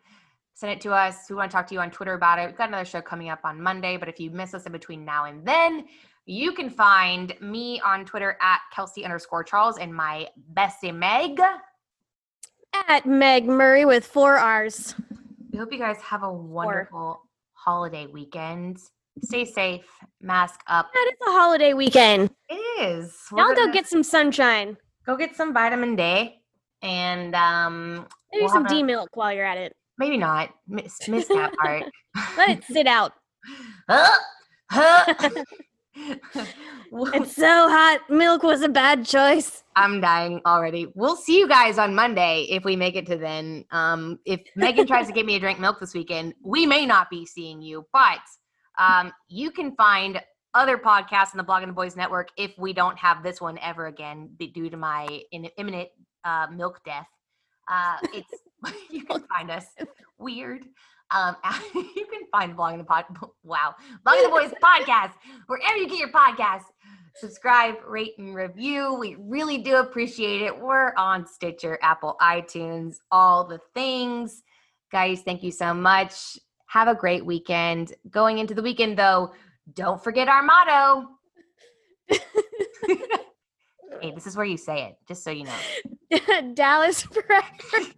[0.54, 1.26] send it to us.
[1.28, 2.46] We want to talk to you on Twitter about it.
[2.46, 5.04] We've got another show coming up on Monday, but if you miss us in between
[5.04, 5.84] now and then,
[6.26, 11.40] you can find me on Twitter at Kelsey underscore Charles and my bestie Meg.
[12.88, 14.94] At Meg Murray with four R's.
[15.54, 18.78] We hope you guys have a wonderful holiday weekend.
[19.22, 19.86] Stay safe,
[20.20, 20.90] mask up.
[20.92, 22.30] That is a holiday weekend.
[22.48, 23.16] It is.
[23.30, 24.76] We're Y'all go get some sunshine.
[25.06, 26.42] go get some vitamin D,
[26.82, 29.76] and um, Maybe We'll some D milk while you're at it.
[29.96, 31.84] maybe not miss, miss that part.
[32.36, 33.12] Let it sit out.
[36.96, 38.00] It's so hot.
[38.08, 39.64] Milk was a bad choice.
[39.74, 40.92] I'm dying already.
[40.94, 43.64] We'll see you guys on Monday if we make it to then.
[43.72, 47.10] Um, if Megan tries to get me to drink milk this weekend, we may not
[47.10, 48.20] be seeing you, but
[48.78, 50.20] um, you can find
[50.54, 53.86] other podcasts on the Blogging the Boys Network if we don't have this one ever
[53.86, 55.88] again due to my in- imminent
[56.24, 57.08] uh, milk death.
[57.68, 58.30] Uh, it's
[58.90, 59.66] you can find us
[60.18, 60.64] weird.
[61.14, 61.36] Um,
[61.74, 63.04] you can find Blogging the Pod.
[63.44, 65.12] Wow, Blogging the Boys podcast
[65.46, 66.64] wherever you get your podcasts
[67.16, 68.96] subscribe, rate, and review.
[68.98, 70.58] We really do appreciate it.
[70.58, 74.42] We're on Stitcher, Apple, iTunes, all the things.
[74.90, 76.38] Guys, thank you so much.
[76.66, 77.94] Have a great weekend.
[78.10, 79.32] Going into the weekend, though,
[79.74, 81.08] don't forget our motto.
[82.08, 86.52] hey, this is where you say it, just so you know.
[86.54, 87.90] Dallas forever.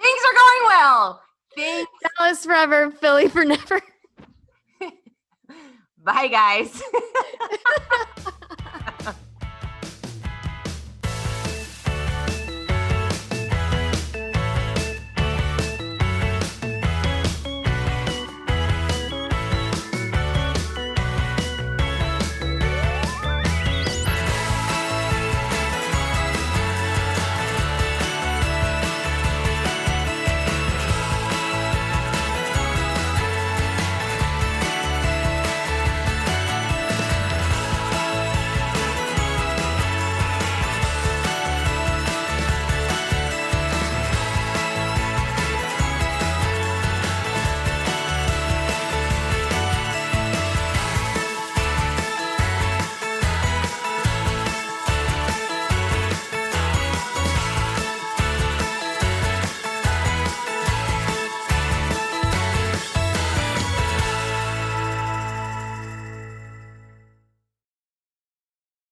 [0.00, 1.22] Things are going well.
[1.54, 1.88] Things.
[2.18, 2.90] Dallas forever.
[2.90, 3.80] Philly for never.
[6.04, 6.82] Bye, guys.